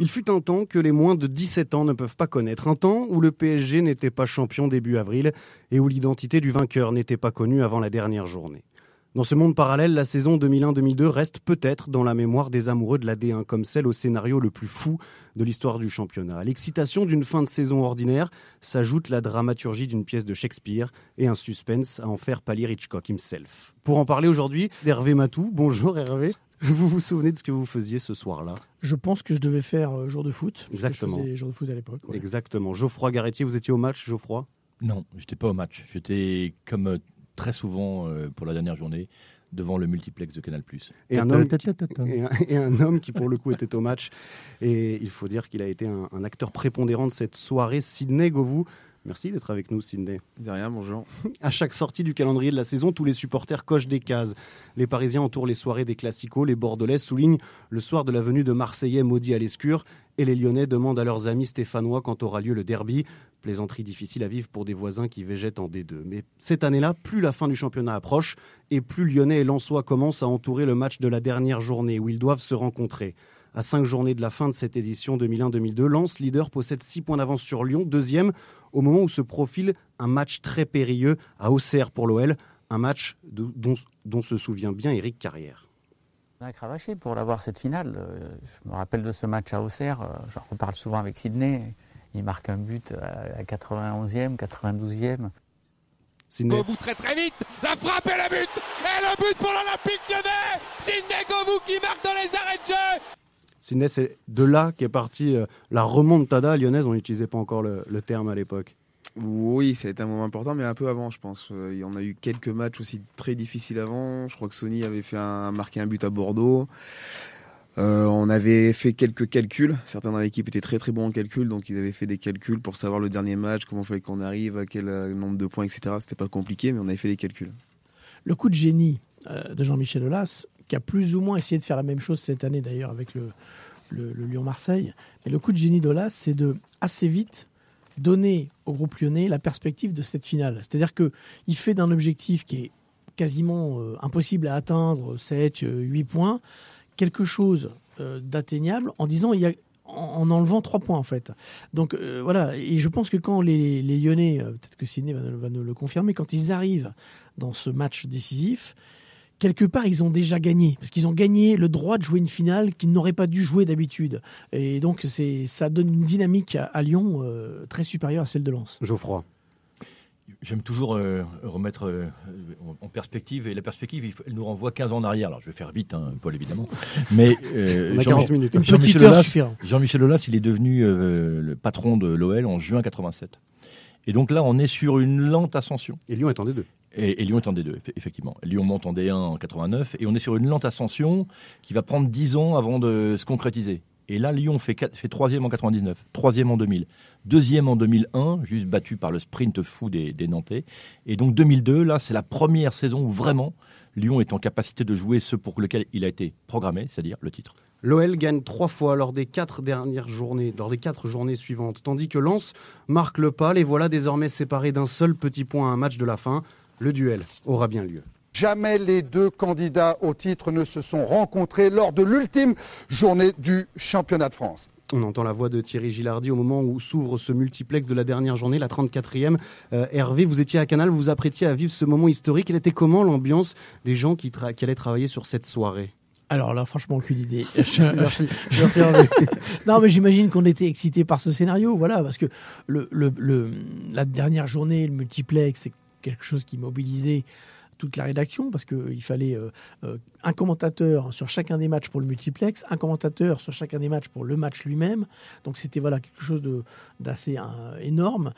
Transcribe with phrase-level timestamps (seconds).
[0.00, 2.74] Il fut un temps que les moins de 17 ans ne peuvent pas connaître, un
[2.74, 5.30] temps où le PSG n'était pas champion début avril
[5.70, 8.64] et où l'identité du vainqueur n'était pas connue avant la dernière journée.
[9.14, 13.06] Dans ce monde parallèle, la saison 2001-2002 reste peut-être dans la mémoire des amoureux de
[13.06, 14.98] la D1 comme celle au scénario le plus fou
[15.36, 16.38] de l'histoire du championnat.
[16.38, 21.28] À l'excitation d'une fin de saison ordinaire s'ajoute la dramaturgie d'une pièce de Shakespeare et
[21.28, 23.72] un suspense à en faire pâlir Hitchcock himself.
[23.84, 25.50] Pour en parler aujourd'hui, Hervé Matou.
[25.52, 26.32] Bonjour Hervé.
[26.60, 29.62] Vous vous souvenez de ce que vous faisiez ce soir-là Je pense que je devais
[29.62, 30.68] faire euh, jour de foot.
[30.72, 31.16] Exactement.
[31.16, 32.00] Je faisais jour de foot à l'époque.
[32.08, 32.16] ouais.
[32.16, 32.72] Exactement.
[32.72, 34.46] Geoffroy Garretier, vous étiez au match, Geoffroy?
[34.80, 35.86] Non, j'étais pas au match.
[35.92, 36.98] J'étais comme euh,
[37.36, 39.08] très souvent euh, pour la dernière journée
[39.52, 40.62] devant le multiplex de Canal+.
[41.10, 41.46] et un, homme,
[42.06, 44.10] et, un, et un homme qui pour le coup était au match.
[44.60, 48.30] Et il faut dire qu'il a été un, un acteur prépondérant de cette soirée, Sidney
[48.32, 48.64] Govou.
[49.06, 50.18] Merci d'être avec nous, Sidney.
[50.38, 51.04] De rien, bonjour.
[51.42, 54.34] À chaque sortie du calendrier de la saison, tous les supporters cochent des cases.
[54.76, 57.36] Les Parisiens entourent les soirées des Classicos, les Bordelais soulignent
[57.68, 59.84] le soir de la venue de Marseillais maudit à l'escure,
[60.16, 63.04] et les Lyonnais demandent à leurs amis stéphanois quand aura lieu le derby.
[63.42, 66.02] Plaisanterie difficile à vivre pour des voisins qui végètent en D2.
[66.06, 68.36] Mais cette année-là, plus la fin du championnat approche,
[68.70, 72.08] et plus Lyonnais et Lensois commencent à entourer le match de la dernière journée où
[72.08, 73.14] ils doivent se rencontrer.
[73.56, 77.18] À cinq journées de la fin de cette édition 2001-2002, Lens, leader, possède six points
[77.18, 78.32] d'avance sur Lyon, deuxième,
[78.74, 82.36] au moment où se profile un match très périlleux à Auxerre pour l'OL,
[82.70, 85.68] un match de- dont, dont se souvient bien Eric Carrière.
[86.40, 87.94] On a cravaché pour l'avoir cette finale.
[87.96, 91.74] Euh, Je me rappelle de ce match à Auxerre, euh, j'en reparle souvent avec Sydney.
[92.14, 95.30] Il marque un but à la 91e, 92e.
[96.28, 96.56] Sidney.
[96.56, 98.50] Govou très très vite, la frappe et le but
[98.82, 103.13] Et le but pour l'Olympique lyonnais Sidney Govou qui marque dans les arrêts de jeu
[103.64, 106.86] Sidney, c'est de là qu'est partie euh, la remontada lyonnaise.
[106.86, 108.76] On n'utilisait pas encore le, le terme à l'époque.
[109.16, 111.48] Oui, ça a été un moment important, mais un peu avant, je pense.
[111.50, 114.28] Euh, Il y en a eu quelques matchs aussi très difficiles avant.
[114.28, 116.68] Je crois que Sony avait fait un, marqué un but à Bordeaux.
[117.78, 119.78] Euh, on avait fait quelques calculs.
[119.86, 122.60] Certains dans l'équipe étaient très très bons en calcul, donc ils avaient fait des calculs
[122.60, 125.46] pour savoir le dernier match, comment il fallait qu'on arrive, à quel euh, nombre de
[125.46, 125.96] points, etc.
[126.00, 127.54] C'était pas compliqué, mais on avait fait des calculs.
[128.24, 131.76] Le coup de génie de Jean-Michel Aulas, qui a plus ou moins essayé de faire
[131.76, 133.28] la même chose cette année d'ailleurs avec le,
[133.90, 134.94] le- le Lyon-Marseille.
[135.24, 137.48] Mais le coup de génie d'Aulas, c'est de assez vite
[137.98, 140.56] donner au groupe lyonnais la perspective de cette finale.
[140.62, 141.12] C'est-à-dire que
[141.46, 142.70] il fait d'un objectif qui est
[143.16, 146.40] quasiment euh, impossible à atteindre, 7, 8 points,
[146.96, 147.70] quelque chose
[148.00, 149.52] euh, d'atteignable en disant il y a
[149.84, 151.30] en en enlevant trois points en fait.
[151.74, 155.50] Donc euh, voilà, et je pense que quand les, Lyonnais, euh, peut-être que Sidney va
[155.50, 156.92] nous le confirmer, quand ils arrivent
[157.38, 158.74] dans ce match décisif,
[159.38, 162.28] quelque part ils ont déjà gagné parce qu'ils ont gagné le droit de jouer une
[162.28, 164.20] finale qu'ils n'auraient pas dû jouer d'habitude.
[164.52, 168.42] Et donc c'est ça donne une dynamique à, à Lyon euh, très supérieure à celle
[168.42, 168.78] de Lens.
[168.82, 169.24] Geoffroy.
[170.40, 172.06] J'aime toujours euh, remettre euh,
[172.80, 175.28] en perspective, et la perspective, elle nous renvoie 15 ans en arrière.
[175.28, 176.66] Alors je vais faire vite, hein, Paul, évidemment.
[177.12, 178.54] Mais euh, On a Jean- 40 minutes.
[178.54, 179.52] Une Jean-Michel petite heure Aulas, suffira.
[179.62, 183.38] Jean-Michel Aulas, il est devenu euh, le patron de l'OL en juin 87.
[184.06, 185.98] Et donc là, on est sur une lente ascension.
[186.08, 186.64] Et Lyon est en D2.
[186.96, 188.36] Et, Lyon est en D2, eff- effectivement.
[188.42, 191.26] Lyon monte en D1 en 89 et on est sur une lente ascension
[191.62, 193.82] qui va prendre 10 ans avant de se concrétiser.
[194.08, 196.86] Et là, Lyon fait, quatre- fait troisième en 99, troisième en 2000,
[197.24, 200.64] deuxième en 2001, juste battu par le sprint fou des, des Nantais.
[201.06, 203.54] Et donc 2002, là, c'est la première saison où vraiment
[203.96, 207.30] Lyon est en capacité de jouer ce pour lequel il a été programmé, c'est-à-dire le
[207.30, 207.54] titre.
[207.82, 212.08] L'OL gagne trois fois lors des quatre dernières journées, lors des quatre journées suivantes, tandis
[212.08, 212.52] que Lens
[212.88, 213.52] marque le pas.
[213.54, 216.42] Les voilà désormais séparés d'un seul petit point à un match de la fin.
[216.84, 218.02] Le duel aura bien lieu.
[218.34, 222.54] Jamais les deux candidats au titre ne se sont rencontrés lors de l'ultime
[222.90, 224.68] journée du championnat de France.
[224.92, 228.04] On entend la voix de Thierry Gilardi au moment où s'ouvre ce multiplex de la
[228.04, 229.38] dernière journée, la 34e.
[229.72, 232.50] Euh, Hervé, vous étiez à Canal, vous vous apprêtiez à vivre ce moment historique.
[232.50, 233.54] Elle était comment l'ambiance
[233.86, 235.90] des gens qui, tra- qui allaient travailler sur cette soirée?
[236.28, 237.46] Alors là, franchement, aucune idée.
[237.96, 238.28] Merci,
[239.66, 242.26] non, mais j'imagine qu'on était excité par ce scénario, voilà, parce que
[242.66, 243.52] le, le- le-
[243.90, 245.72] la dernière journée, le multiplex, c'est
[246.04, 247.24] quelque chose qui mobilisait
[247.78, 249.50] toute la rédaction parce qu'il fallait euh,
[249.84, 253.88] euh, un commentateur sur chacun des matchs pour le multiplex, un commentateur sur chacun des
[253.88, 255.06] matchs pour le match lui-même.
[255.44, 256.42] Donc c'était voilà quelque chose
[257.00, 257.36] d'assez
[257.80, 258.32] énorme.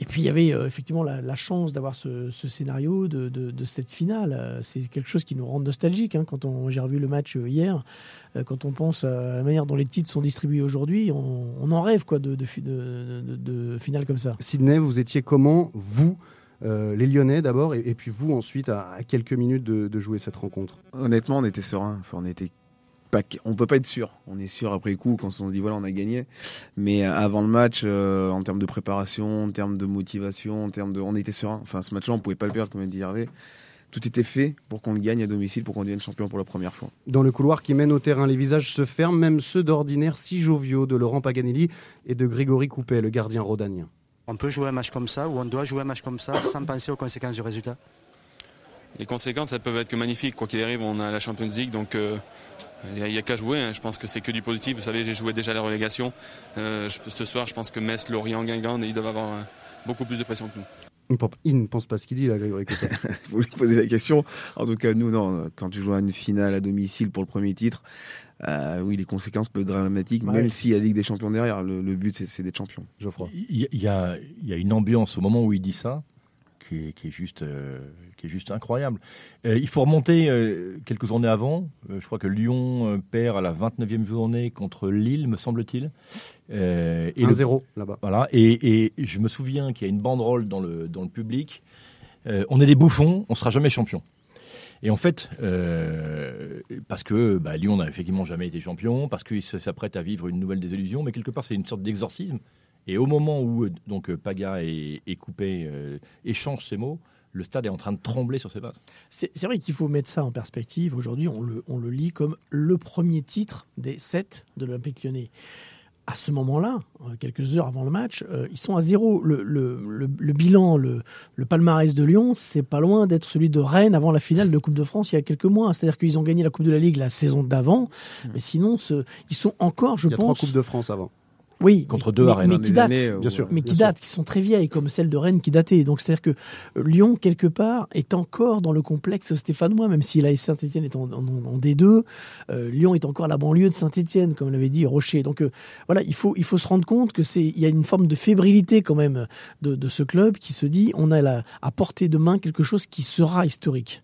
[0.00, 4.58] Et puis il y avait effectivement la, chance d'avoir ce, scénario de, cette finale.
[4.62, 7.84] C'est quelque chose qui nous rend nostalgique hein, quand j'ai revu le match hier.
[8.46, 12.04] quand on pense à la manière dont les titres sont distribués aujourd'hui, on, en rêve
[12.04, 14.32] quoi de, de, de finale comme ça.
[14.40, 16.16] Sidney, vous étiez comment vous
[16.64, 20.74] euh, les Lyonnais d'abord, et, puis vous ensuite à, quelques minutes de, jouer cette rencontre
[20.92, 21.98] Honnêtement, on était serein.
[22.00, 22.50] Enfin, on était
[23.10, 24.10] pas, on peut pas être sûr.
[24.26, 26.26] On est sûr après coup quand on se dit voilà on a gagné.
[26.76, 30.70] Mais euh, avant le match, euh, en termes de préparation, en termes de motivation, en
[30.70, 31.58] termes de, on était serein.
[31.62, 33.28] Enfin ce match-là on pouvait pas le perdre comme dit Hervé.
[33.90, 36.44] Tout était fait pour qu'on le gagne à domicile, pour qu'on devienne champion pour la
[36.44, 36.90] première fois.
[37.06, 40.42] Dans le couloir qui mène au terrain, les visages se ferment, même ceux d'ordinaire si
[40.42, 41.70] joviaux de Laurent Paganelli
[42.04, 43.88] et de Grégory Coupet, le gardien rhodanien.
[44.30, 46.34] On peut jouer un match comme ça ou on doit jouer un match comme ça
[46.34, 47.76] sans penser aux conséquences du résultat
[48.98, 50.36] Les conséquences, elles peuvent être que magnifiques.
[50.36, 52.18] Quoi qu'il arrive, on a la Champions League, donc euh,
[52.94, 53.58] il n'y a, qu'à jouer.
[53.58, 53.72] Hein.
[53.72, 54.76] Je pense que c'est que du positif.
[54.76, 56.12] Vous savez, j'ai joué déjà la relégation.
[56.58, 59.42] Euh, ce soir, je pense que Metz, Lorient, Guingamp, ils doivent avoir euh,
[59.86, 60.87] beaucoup plus de pression que nous.
[61.44, 62.66] Il ne pense pas ce qu'il dit là, Grégory
[63.30, 64.24] Vous lui posez la question.
[64.56, 65.50] En tout cas, nous, non.
[65.56, 67.82] Quand tu joues à une finale à domicile pour le premier titre,
[68.46, 71.30] euh, oui, les conséquences peuvent être dramatiques, même s'il y a la Ligue des Champions
[71.30, 71.62] derrière.
[71.62, 73.28] Le, but, c'est d'être champion, Geoffroy.
[73.32, 76.02] Il y, a, une ambiance au moment où il dit ça
[76.68, 77.78] qui est, juste, euh,
[78.16, 79.00] qui est juste incroyable.
[79.46, 80.30] Euh, il faut remonter
[80.84, 81.68] quelques journées avant.
[81.88, 85.90] je crois que Lyon perd à la 29e journée contre Lille, me semble-t-il.
[86.50, 87.98] 1-0 là-bas.
[88.00, 88.28] Voilà.
[88.32, 91.62] Et, je me souviens qu'il y a une banderole dans le, dans le public.
[92.26, 94.02] on est des bouffons, on sera jamais champion.
[94.82, 99.42] Et en fait, euh, parce que bah, Lyon n'a effectivement jamais été champion, parce qu'il
[99.42, 102.38] s'apprête à vivre une nouvelle désillusion, mais quelque part c'est une sorte d'exorcisme.
[102.86, 106.98] Et au moment où euh, donc Paga et, Coupé euh, échangent ces mots,
[107.32, 108.80] le stade est en train de trembler sur ses bases.
[109.10, 110.96] C'est vrai qu'il faut mettre ça en perspective.
[110.96, 115.30] Aujourd'hui, on le, on le lit comme le premier titre des sept de l'Olympique lyonnais
[116.08, 119.20] à ce moment-là, euh, quelques heures avant le match, euh, ils sont à zéro.
[119.22, 121.02] Le, bilan, le,
[121.46, 124.72] palmarès de Lyon, c'est pas loin d'être celui de Rennes avant la finale de Coupe
[124.72, 125.74] de France il y a quelques mois.
[125.74, 128.28] C'est-à-dire qu'ils ont gagné la Coupe de la Ligue la saison d'avant, mmh.
[128.32, 128.76] mais sinon,
[129.28, 130.08] ils sont encore, je pense.
[130.08, 131.10] Il y a trois Coupes de France avant.
[131.60, 132.50] Oui, contre deux arènes.
[132.50, 135.16] Mais, qui datent, bien sûr, mais qui datent, qui sont très vieilles, comme celle de
[135.16, 135.82] Rennes qui datait.
[135.84, 140.20] Donc c'est-à-dire que euh, Lyon quelque part est encore dans le complexe stéphanois, même si
[140.20, 141.08] la Saint-Étienne est en,
[141.58, 142.04] D2.
[142.50, 145.22] Euh, Lyon est encore la banlieue de Saint-Étienne, comme l'avait dit Rocher.
[145.22, 145.50] Donc euh,
[145.86, 148.06] voilà, il faut il faut se rendre compte que c'est il y a une forme
[148.06, 149.26] de fébrilité quand même
[149.62, 152.62] de, de ce club qui se dit on a la, à portée de main quelque
[152.62, 154.02] chose qui sera historique.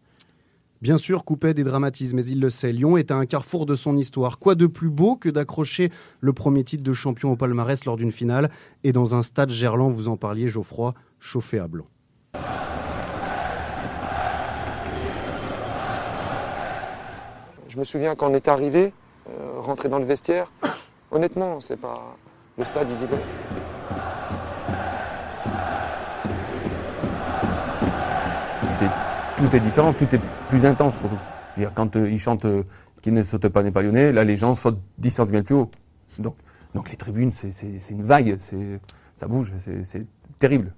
[0.83, 2.73] Bien sûr, Coupet des dramatismes, mais il le sait.
[2.73, 4.39] Lyon est à un carrefour de son histoire.
[4.39, 5.91] Quoi de plus beau que d'accrocher
[6.21, 8.51] le premier titre de champion au palmarès lors d'une finale
[8.83, 11.87] et dans un stade gerland, vous en parliez, Geoffroy, chauffé à blanc.
[17.69, 18.93] Je me souviens quand on est arrivé,
[19.29, 20.53] euh, rentré dans le vestiaire.
[21.11, 22.17] Honnêtement, c'est pas
[22.57, 23.23] le stade il vibrait.
[29.45, 31.19] Tout est différent, tout est plus intense surtout.
[31.57, 32.63] -dire, quand euh, ils chantent euh,
[33.03, 35.71] Qui ne saute pas n'est pas lyonnais, là les gens sautent 10 cm plus haut.
[36.19, 36.37] Donc,
[36.75, 38.39] donc les tribunes, c'est une vague,
[39.15, 40.05] ça bouge, c'est
[40.39, 40.73] terrible.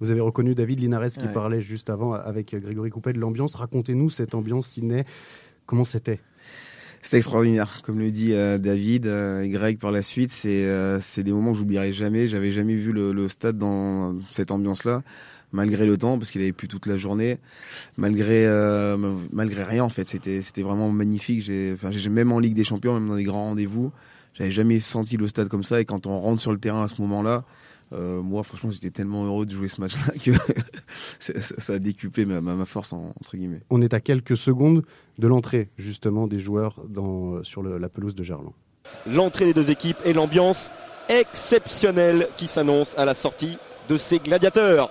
[0.00, 3.54] Vous avez reconnu David Linares qui parlait juste avant avec Grégory Coupet de l'ambiance.
[3.54, 5.04] Racontez-nous cette ambiance, Sydney.
[5.66, 6.20] Comment c'était?
[7.02, 10.30] C'était extraordinaire, comme le dit euh, David et Greg par la suite.
[10.30, 12.28] C'est des moments que j'oublierai jamais.
[12.28, 15.02] J'avais jamais vu le, le, stade dans cette ambiance-là
[15.52, 17.38] malgré le temps, parce qu'il avait plu toute la journée,
[17.96, 18.96] malgré euh,
[19.32, 20.06] malgré rien en fait.
[20.06, 21.42] C'était c'était vraiment magnifique.
[21.42, 23.92] J'ai enfin j'ai même en Ligue des Champions, même dans des grands rendez-vous,
[24.34, 25.80] j'avais jamais senti le stade comme ça.
[25.80, 27.44] Et quand on rentre sur le terrain à ce moment-là,
[27.92, 30.32] euh, moi franchement j'étais tellement heureux de jouer ce match-là que
[31.60, 33.62] ça a décuplé ma, ma force entre guillemets.
[33.70, 34.84] On est à quelques secondes
[35.18, 38.52] de l'entrée justement des joueurs dans, sur la pelouse de Gerland.
[39.06, 40.70] L'entrée des deux équipes et l'ambiance
[41.08, 44.90] exceptionnelle qui s'annonce à la sortie de ces gladiateurs.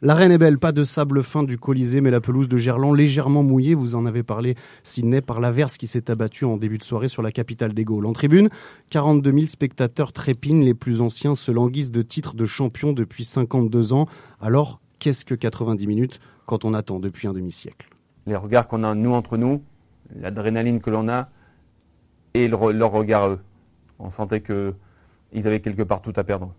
[0.00, 3.42] L'arène est belle, pas de sable fin du Colisée, mais la pelouse de Gerland légèrement
[3.42, 3.74] mouillée.
[3.74, 7.20] Vous en avez parlé, Sydney, par l'averse qui s'est abattue en début de soirée sur
[7.20, 8.06] la capitale des Gaules.
[8.06, 8.48] En tribune,
[8.90, 13.92] 42 000 spectateurs trépinent, les plus anciens se languissent de titres de champion depuis 52
[13.92, 14.06] ans.
[14.40, 17.88] Alors, qu'est-ce que 90 minutes quand on attend depuis un demi-siècle?
[18.26, 19.64] Les regards qu'on a nous entre nous,
[20.14, 21.28] l'adrénaline que l'on a
[22.34, 23.40] et leur regard eux.
[23.98, 26.54] On sentait qu'ils avaient quelque part tout à perdre.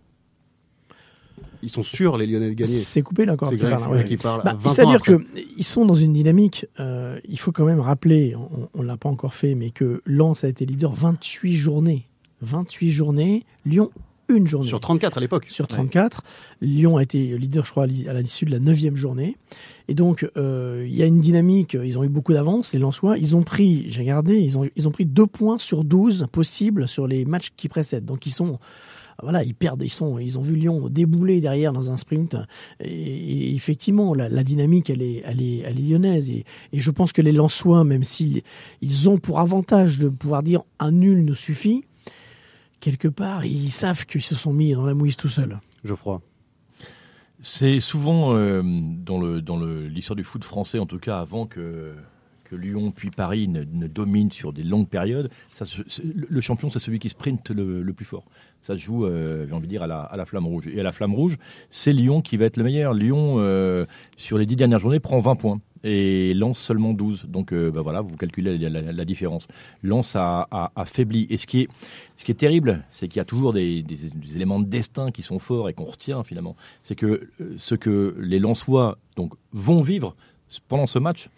[1.62, 2.80] Ils sont sûrs, les Lyonnais, de gagner.
[2.80, 3.50] C'est coupé là encore.
[3.50, 4.06] C'est qui Greg parle, Fouret ouais.
[4.06, 4.42] qui parle.
[4.44, 6.66] Bah, 20 ans C'est-à-dire qu'ils sont dans une dynamique.
[6.80, 8.36] euh, il faut quand même rappeler,
[8.74, 12.08] on ne l'a pas encore fait, mais que Lens a été leader 28 journées.
[12.42, 13.44] 28 journées.
[13.66, 13.92] Lyon,
[14.30, 14.68] une journée.
[14.68, 15.46] Sur 34 à l'époque.
[15.50, 16.22] Sur 34.
[16.62, 19.36] Lyon a été leader, je crois, à l'issue de la neuvième journée.
[19.88, 21.76] Et donc, euh, il y a une dynamique.
[21.84, 23.18] Ils ont eu beaucoup d'avance, les Lensois.
[23.18, 26.88] Ils ont pris, j'ai regardé, ils ont, ils ont pris deux points sur 12 possibles
[26.88, 28.06] sur les matchs qui précèdent.
[28.06, 28.60] Donc, ils sont
[29.24, 32.36] voilà, ils perdent, ils sont, ils ont vu Lyon débouler derrière dans un sprint.
[32.80, 36.30] Et, et effectivement, la, la, dynamique, elle est, elle est, elle est lyonnaise.
[36.30, 38.42] Et, et je pense que les Lensois, même s'ils
[38.82, 41.86] ils ont pour avantage de pouvoir dire un nul nous suffit,
[42.80, 45.60] quelque part, ils savent qu'ils se sont mis dans la mouise tout seuls.
[45.84, 46.22] Geoffroy.
[47.42, 51.94] C'est souvent euh, dans le dans l'histoire du foot français, en tout cas avant que
[52.44, 55.66] que Lyon puis Paris ne, ne dominent sur des longues périodes, ça,
[56.04, 58.26] le champion c'est celui qui sprint le, le, plus fort.
[58.62, 60.68] Ça se joue, euh, j'ai envie de dire, à la, à la, flamme rouge.
[60.68, 61.38] Et à la flamme rouge,
[61.70, 62.94] c'est Lyon qui va être le meilleur.
[62.94, 63.86] Lyon, euh,
[64.18, 67.26] sur les dix dernières journées, prend 20 points et Lens seulement 12.
[67.28, 69.48] Donc euh, bah voilà, vous calculez la, la, la différence.
[69.82, 71.26] Lens a, a, a, faibli.
[71.30, 71.68] Et ce qui est,
[72.18, 75.12] ce qui est terrible, c'est qu'il y a toujours des, des, des, éléments de destin
[75.12, 76.58] qui sont forts et qu'on retient finalement.
[76.84, 80.16] C'est que ce que les Lensois donc, vont vivre
[80.68, 81.30] pendant ce match,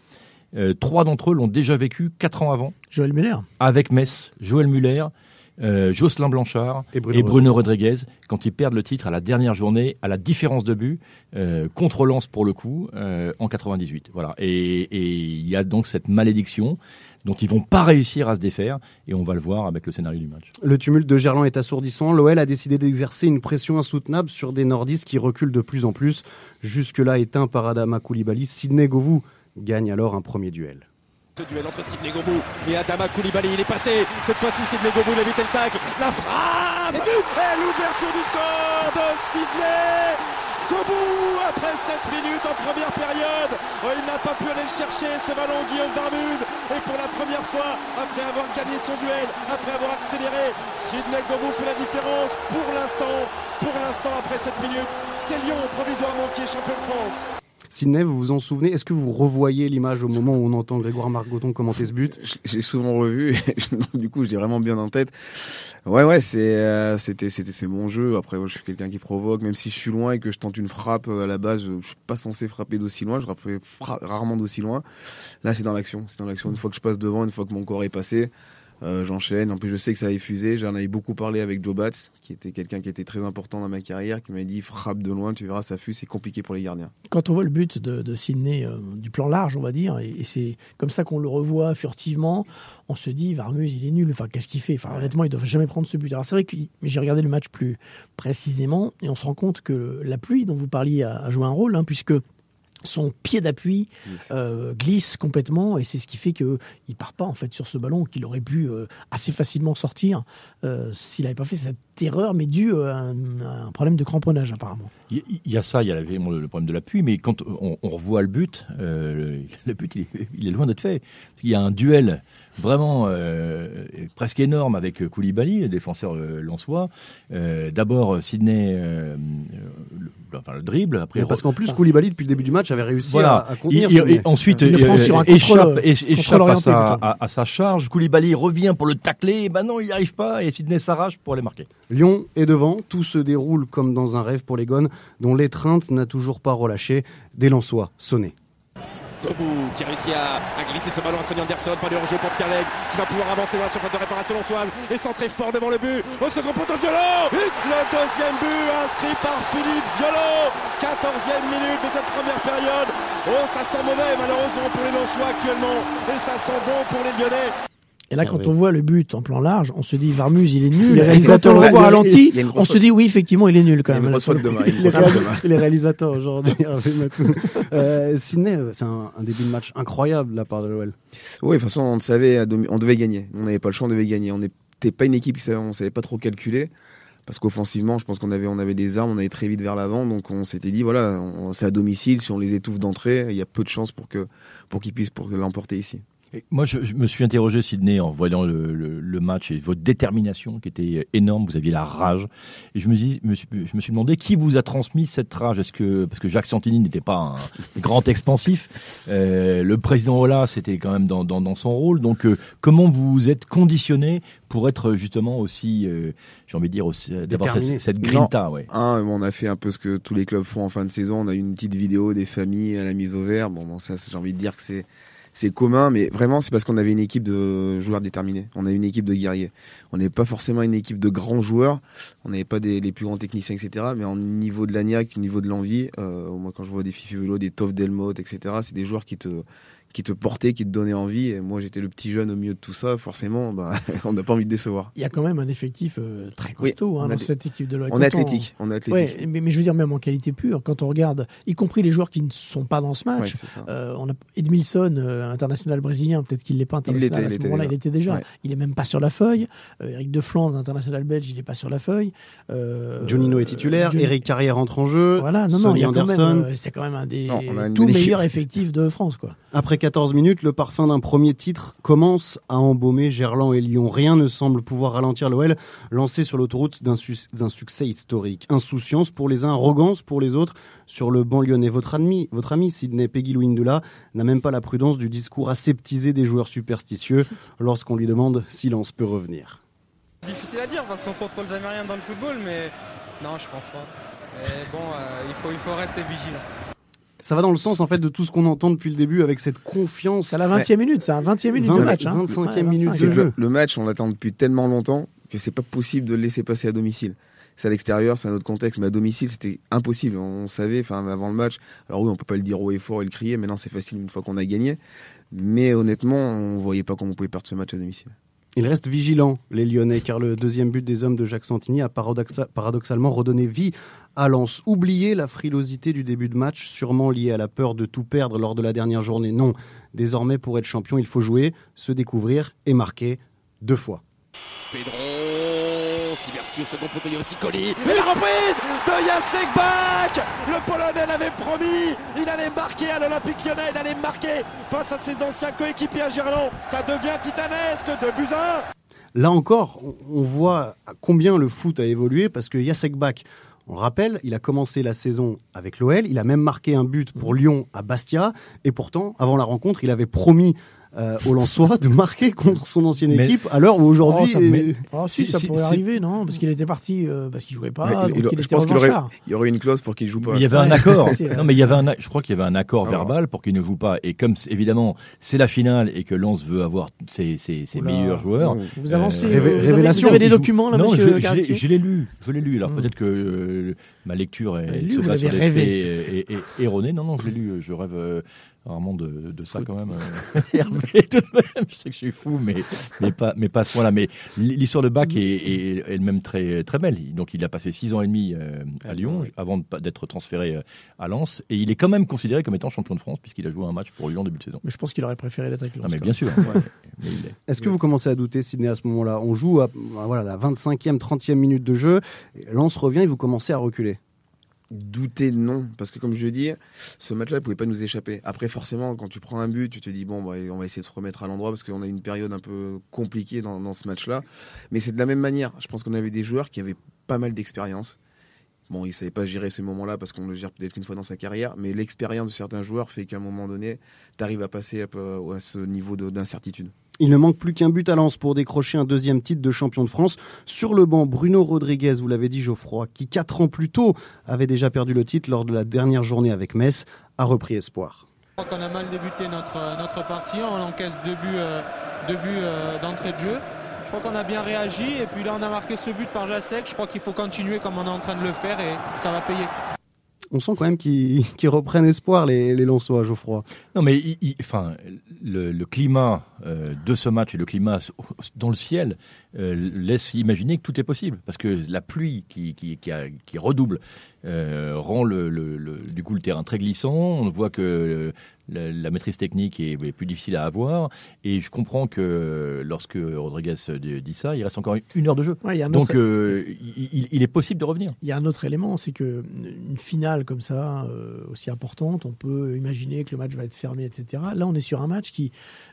[0.56, 2.74] euh, trois d'entre eux l'ont déjà vécu quatre ans avant.
[2.90, 3.36] Joël Muller.
[3.60, 5.06] Avec Metz, Joël Muller,
[5.62, 7.96] euh, Jocelyn Blanchard et Bruno, et Bruno Rodriguez,
[8.28, 11.00] quand ils perdent le titre à la dernière journée, à la différence de but,
[11.36, 14.10] euh, contre Lens pour le coup, euh, en 98.
[14.14, 14.34] Voilà.
[14.38, 16.78] Et il y a donc cette malédiction
[17.26, 19.92] dont ils vont pas réussir à se défaire, et on va le voir avec le
[19.92, 20.52] scénario du match.
[20.64, 22.14] Le tumulte de Gerland est assourdissant.
[22.14, 25.94] L'OL a décidé d'exercer une pression insoutenable sur des nordistes qui reculent de plus en
[25.94, 26.24] plus.
[26.62, 29.22] Jusque-là éteint par Adama Koulibaly, Sidney Govou
[29.56, 30.88] gagne alors un premier duel.
[31.38, 34.04] Ce duel entre Sidney Govou et Adama Koulibaly, il est passé.
[34.28, 35.80] Cette fois-ci, Sidney Govou, il a évité le tacle.
[35.96, 40.12] La frappe Et l'ouverture du score de Sidney
[40.68, 43.54] Govou après 7 minutes en première période.
[43.80, 46.44] Il n'a pas pu aller chercher ce ballon Guillaume Varmuse.
[46.76, 50.52] Et pour la première fois, après avoir gagné son duel, après avoir accéléré,
[50.92, 53.24] Sidney Govou fait la différence pour l'instant.
[53.64, 54.94] Pour l'instant, après 7 minutes,
[55.32, 57.41] c'est Lyon provisoirement qui est champion de France.
[57.72, 58.74] Sidney, vous vous en souvenez?
[58.74, 62.20] Est-ce que vous revoyez l'image au moment où on entend Grégoire Margoton commenter ce but?
[62.44, 63.34] J'ai souvent revu,
[63.94, 65.10] du coup j'ai vraiment bien en tête.
[65.86, 68.18] Ouais, ouais, c'est, euh, c'était, c'était, c'est mon jeu.
[68.18, 70.58] Après, je suis quelqu'un qui provoque, même si je suis loin et que je tente
[70.58, 73.22] une frappe à la base, je suis pas censé frapper d'aussi loin.
[73.22, 74.84] Je frappe rarement d'aussi loin.
[75.46, 76.04] Là, c'est dans l'action.
[76.10, 76.50] C'est dans l'action.
[76.50, 78.32] Une fois que je passe devant, une fois que mon corps est passé,
[78.84, 79.52] euh, j'enchaîne.
[79.52, 80.58] En plus, je sais que ça a effusé.
[80.58, 83.70] J'en avais beaucoup parlé avec Joe Batz, qui était quelqu'un qui était très important dans
[83.70, 86.56] ma carrière, qui m'a dit frappe de loin, tu verras, ça fuse, c'est compliqué pour
[86.56, 86.92] les gardiens.
[87.10, 90.24] Quand on voit le but de, Sydney euh, du plan large, on va dire, et,
[90.24, 92.46] c'est comme ça qu'on le revoit furtivement,
[92.90, 94.10] on se dit Varmuse, il est nul.
[94.12, 94.76] Enfin, qu'est-ce qu'il fait?
[94.76, 96.12] Enfin, honnêtement, il ne doit jamais prendre ce but.
[96.12, 97.78] Alors, c'est vrai que j'ai regardé le match plus
[98.18, 101.46] précisément, et on se rend compte que la pluie dont vous parliez a, a joué
[101.46, 102.14] un rôle, hein, puisque
[102.84, 103.88] son pied d'appui
[104.32, 106.58] euh, glisse complètement et c'est ce qui fait qu'il
[106.90, 110.24] ne part pas en fait sur ce ballon qu'il aurait pu euh, assez facilement sortir
[110.64, 114.04] euh, s'il n'avait pas fait cette erreur mais due à un, à un, problème de
[114.04, 114.90] cramponnage apparemment.
[115.12, 117.90] Il y, a ça, il y a le problème de l'appui mais quand on, on,
[117.90, 121.02] revoit le but, le, le, but il est, il est loin d'être fait.
[121.44, 122.24] Il y a un duel
[122.60, 126.90] vraiment euh, presque énorme avec Koulibaly, le défenseur euh, lensois.
[127.32, 129.18] Euh, D'abord, Sydney, le,
[130.38, 130.98] enfin, le dribble.
[130.98, 133.36] Après, parce qu'en plus, Koulibaly, depuis le début du match, avait réussi voilà.
[133.36, 133.90] à, à contenir.
[133.92, 137.46] Il, il, ensuite, il euh, sur un échappe, contrôle, échappe à, sa, à, à, sa,
[137.46, 137.90] charge.
[137.90, 139.50] Koulibaly revient pour le tacler.
[139.50, 140.44] Ben non, il n'y arrive pas.
[140.44, 141.66] Et Sydney s'arrache pour aller marquer.
[141.90, 142.78] Lyon est devant.
[142.90, 144.90] Tout se déroule comme dans un rêve pour les Gones,
[145.20, 147.04] dont l'étreinte n'a toujours pas relâché.
[147.36, 148.34] Des Lensois sonnés.
[149.24, 152.30] Govou qui réussit à, à, glisser ce ballon à Sonny Anderson, pas de hors-jeu pour
[152.32, 155.70] Pierre qui va pouvoir avancer dans la surface de réparation lançoise et centrer fort devant
[155.70, 156.04] le but.
[156.20, 160.50] Au second poteau Violot Le deuxième but inscrit par Philippe Violot
[160.82, 162.90] 14e minute de cette première période.
[163.28, 167.14] Oh, ça sent mauvais malheureusement pour les Lensois actuellement et ça sent bon pour les
[167.22, 167.71] Lyonnais.
[168.12, 168.46] Et là, Ah quand oui.
[168.48, 170.94] on voit le but en plan large, on se dit Varmuse, il est nul.
[170.94, 173.82] Les Et quand réalisateurs, on le ralenti, on se dit oui, effectivement, il est nul
[173.84, 174.10] quand Il y a même.
[174.10, 174.66] une là, grosse sur faute le- de main,
[175.44, 177.24] une les, réalisateurs aujourd'hui, Hervé Matou.
[177.74, 180.94] Euh, Sydney, euh, c'est un, un début de match incroyable de la part de l'OL.
[181.42, 183.30] Oui, de toute façon, on le savait, on devait gagner.
[183.34, 184.32] On n'avait pas le choix, on devait gagner.
[184.34, 186.70] On n'était pas une équipe qui savait, on savait pas trop calculer.
[187.26, 189.76] Parce qu'offensivement, je pense qu'on avait, on avait des armes, on allait très vite vers
[189.76, 190.06] l'avant.
[190.06, 191.22] Donc on s'était dit, voilà,
[191.54, 192.20] c'est à domicile.
[192.20, 194.28] Si on les étouffe d'entrée, il y a peu de chances pour que
[194.68, 196.02] pour qu'ils puissent pour l'emporter ici.
[196.34, 199.60] Et moi, je, je me suis interrogé, Sydney, en voyant le, le- le match et
[199.60, 201.46] votre détermination qui était énorme.
[201.46, 202.26] Vous aviez la rage.
[202.74, 205.34] Et je me, dis, me suis, je me suis demandé qui vous a transmis cette
[205.34, 205.60] rage?
[205.60, 208.70] Est-ce que parce que Jacques Santini n'était pas un grand expansif,
[209.10, 212.00] euh, le président Ola, c'était quand même dans, dans, dans son rôle.
[212.00, 216.14] Donc, euh, comment vous vous êtes conditionné pour être justement aussi, euh,
[216.48, 218.52] j'ai envie de dire, aussi, d'avoir cette, cette grinta, Non.
[218.52, 218.68] ouais.
[218.70, 220.90] Un, on a fait un peu ce que tous les clubs font en fin de
[220.92, 221.16] saison.
[221.18, 223.50] On a eu une petite vidéo des familles à la mise au vert.
[223.50, 224.86] Bon, bon ça, j'ai envie de dire que c'est
[225.34, 228.48] c'est commun, mais vraiment, c'est parce qu'on avait une équipe de joueurs déterminés.
[228.56, 229.52] On a une équipe de guerriers.
[229.94, 231.80] On n'est pas forcément une équipe de grands joueurs.
[232.26, 233.94] On n'avait pas des, les plus grands techniciens, etc.
[233.96, 236.92] Mais au niveau de l'agnac, au niveau de l'envie, euh, moi, quand je vois des
[236.92, 239.30] Fifi Velo, des Toff Delmotte, etc., c'est des joueurs qui te
[239.94, 241.30] qui te portaient, qui te donnaient envie.
[241.30, 242.98] Et moi, j'étais le petit jeune au milieu de tout ça.
[242.98, 243.74] Forcément, bah,
[244.06, 244.92] on n'a pas envie de décevoir.
[244.96, 247.68] Il y a quand même un effectif euh, très costaud on hein, dans cette équipe
[247.68, 247.90] de l'OL.
[247.92, 248.94] on Quand est athlétique, on est athlétique.
[249.20, 251.82] Ouais, mais, mais je veux dire, même en qualité pure, quand on regarde, y compris
[251.82, 255.32] les joueurs qui ne sont pas dans ce match, Ouais, euh, on a Edmilson, euh,
[255.32, 257.76] international brésilien, peut-être qu'il l'est pas Il international à il ce était moment-là, il déjà.
[257.78, 258.14] était déjà.
[258.16, 258.24] Ouais.
[258.44, 259.48] Il est même pas sur la feuille.
[259.82, 262.12] Euh, Eric de Flandre, international belge, il est pas sur la feuille.
[262.50, 265.84] Euh, Jonino est titulaire, Johnny- Eric Carrière entre en jeu, Voilà, non, non, il y
[265.86, 268.90] a quand même, euh, c'est quand même un des Non, on tout meilleurs effectifs de
[268.90, 269.36] France, quoi.
[269.54, 273.90] Après 14 minutes, le parfum d'un premier titre commence à embaumer Gerland et Lyon.
[273.90, 275.56] Rien ne semble pouvoir ralentir l'OL,
[275.90, 278.46] lancé sur l'autoroute d'un su- d'un succès historique.
[278.50, 280.54] Insouciance pour les uns, arrogance pour les autres.
[280.86, 283.82] Sur le banc lyonnais, votre ami, votre ami Sidney Peggy Louindula
[284.14, 287.26] n'a même pas la prudence du discours aseptisé des joueurs superstitieux
[287.60, 289.64] lorsqu'on lui demande silence peut revenir.
[290.24, 292.70] Difficile à dire parce qu'on contrôle jamais rien dans le football, mais
[293.24, 293.84] non, je pense pas.
[294.44, 296.71] Mais bon, euh, il, faut, il faut rester vigilant.
[297.22, 299.22] Ça va dans le sens en fait de tout ce qu'on entend depuis le début
[299.24, 300.30] avec cette confiance.
[300.30, 302.06] C'est à la 20e minute, c'est à la 20e minute de 20 match.
[302.06, 302.26] hein.
[302.26, 303.06] 25e Ouais, minute 25e.
[303.06, 303.34] de jeu.
[303.36, 306.68] Le, match, on l'attend depuis tellement longtemps que c'est pas possible de le laisser passer
[306.68, 307.16] à domicile.
[307.56, 310.18] C'est à l'extérieur, c'est un autre contexte, mais à domicile, c'était impossible.
[310.18, 311.58] On savait, enfin, avant le match.
[311.90, 313.72] Alors oui, on peut pas le dire haut et fort et le crier, maintenant c'est
[313.72, 314.78] facile une fois qu'on a gagné.
[315.32, 318.08] Mais honnêtement, on voyait pas comment on pouvait perdre ce match à domicile.
[318.58, 321.88] Ils restent vigilants, les Lyonnais, car le deuxième but des hommes de Jacques Santini a
[321.88, 323.72] paradoxa- paradoxalement redonné vie
[324.18, 324.62] à Lens.
[324.66, 328.38] Oubliez la frilosité du début de match, sûrement liée à la peur de tout perdre
[328.38, 329.32] lors de la dernière journée.
[329.32, 329.54] Non,
[329.94, 333.20] désormais, pour être champion, il faut jouer, se découvrir et marquer
[333.62, 334.04] deux fois.
[336.26, 337.74] Siberski au second poteau, il y aussi Colli.
[337.86, 343.70] La reprise de Jacek Bak Le Polonais l'avait promis, il allait marquer à l'Olympique lyonnais,
[343.72, 346.52] il allait marquer face à ses anciens coéquipiers à Gerland.
[346.70, 348.34] Ça devient titanesque, de buts.
[349.16, 353.24] Là encore, on- voit combien le foot a évolué parce que Jacek Bak,
[353.68, 356.84] on le rappelle, il a commencé la saison avec l'OL, il a même marqué un
[356.84, 358.32] but pour Lyon à Bastia
[358.64, 360.56] et pourtant, avant la rencontre, il avait promis
[360.98, 364.26] euh, aux Lensois de marquer contre son ancienne Mais- équipe à l'heure où aujourd'hui...
[364.36, 366.66] Oh, ça, euh, Oh, si, si- ça si- pourrait si- arriver, non Parce qu'il était
[366.66, 368.92] parti, euh, parce qu'il jouait pas, donc il- il, je était pense qu'il aurait,
[369.28, 370.34] il y aurait une clause pour qu'il joue pas.
[370.36, 371.08] Il y avait un accord.
[371.38, 373.06] Non, mais il y avait un, je crois qu'il y avait un accord Alors.
[373.06, 373.98] verbal pour qu'il ne joue pas.
[374.04, 378.18] Et comme évidemment c'est la finale et que Lens veut avoir ses, ses- ses meilleurs
[378.20, 380.08] joueurs, euh, Vous avancez, Révé- vous avez- révélation.
[380.10, 382.58] Vous avez des il documents, là, non, monsieur je, je l'ai- lu, je l'ai lu.
[382.58, 382.76] Alors Hmm.
[382.76, 386.28] peut-être que euh, ma lecture est, se base sur des faits
[386.60, 386.92] erronée.
[386.94, 387.52] Non, non, je l'ai lu.
[387.62, 388.22] Je rêve euh,
[388.66, 389.90] rarement de, de ça quand même.
[390.36, 391.66] euh, Hervé, tout de même.
[391.68, 392.56] Je sais que je suis fou, mais
[393.02, 393.92] mais pas mais pas à ce point-là.
[393.92, 397.14] Mais l'histoire de Bach est, est elle-même très très belle.
[397.16, 400.62] Donc il a passé six ans et demi euh, à Lyon avant d'être transféré euh,
[401.00, 403.52] à Lens, et il est quand même considéré comme étant champion de France puisqu'il a
[403.52, 404.60] joué un match pour Lyon début de saison.
[404.64, 406.28] Mais je pense qu'il aurait préféré l'être avec Ah, Lens, mais quand bien sûr.
[406.28, 406.62] Ouais.
[407.04, 409.20] Mais il est- Est-ce que vous commencez à douter, Sidney, à ce moment-là?
[409.20, 412.00] On joue à voilà, la 25e, 30e minute de jeu,
[412.52, 413.98] Lens revient et vous commencez à reculer.
[414.72, 416.52] Douter, non, parce que comme je l'ai dit,
[416.98, 418.22] ce match-là pouvait pas nous échapper.
[418.24, 420.82] Après, forcément, quand tu prends un but, tu te dis, bon, bah, on va essayer
[420.82, 423.86] de se remettre à l'endroit parce qu'on a une période un peu compliquée dans, ce
[423.86, 424.24] match-là.
[424.72, 425.52] Mais c'est de la même manière.
[425.60, 428.00] Je pense qu'on avait des joueurs qui avaient pas mal d'expérience.
[428.70, 431.04] Bon, ils savaient pas gérer ces moments-là parce qu'on le gère peut-être qu'une fois dans
[431.04, 433.78] sa carrière, mais l'expérience de certains joueurs fait qu'à un moment donné,
[434.18, 434.88] tu arrives à passer à,
[435.42, 436.72] ce niveau de- d'incertitude.
[437.00, 439.84] Il ne manque plus qu'un but à Lens pour décrocher un deuxième titre de champion
[439.84, 440.18] de France.
[440.46, 444.48] Sur le banc, Bruno Rodriguez, vous l'avez dit Geoffroy, qui quatre ans plus tôt avait
[444.48, 446.86] déjà perdu le titre lors de la dernière journée avec Metz,
[447.18, 448.08] a repris espoir.
[448.38, 451.62] Je crois qu'on a mal débuté notre, partie, on encaisse deux buts, euh,
[452.08, 453.40] deux euh, d'entrée de jeu.
[453.84, 456.28] Je crois qu'on a bien réagi et puis là on a marqué ce but par
[456.28, 456.68] Jacek.
[456.68, 459.12] Je crois qu'il faut continuer comme on est en train de le faire et ça
[459.12, 459.46] va payer.
[460.32, 463.44] On sent quand même qu'ils qu'ils reprennent espoir, les, les Lensois, Geoffroy.
[463.76, 464.72] Non, mais il- il- enfin,
[465.22, 467.80] le, le climat euh, de ce match et le climat
[468.36, 468.98] dans le ciel
[469.38, 471.20] euh, imaginer que tout est possible.
[471.26, 472.92] Parce que la pluie qui, qui, qui,
[473.26, 473.80] qui redouble
[474.26, 476.94] euh, rend le, le- le- du coup le terrain très glissant.
[476.94, 478.12] On voit que euh,
[478.50, 480.90] la, la maîtrise technique est, est plus difficile à avoir.
[481.24, 483.56] Et je comprends que lorsque Rodriguez
[484.04, 485.38] dit ça, il reste encore une heure de jeu.
[485.44, 487.92] Ouais, Donc euh, il, il est possible de revenir.
[488.02, 489.24] Il y a un autre élément, c'est que
[489.70, 493.56] une finale comme ça, euh, aussi importante, on peut imaginer que le match va être
[493.56, 494.22] fermé, etc.
[494.36, 495.32] Là, on est sur un match qui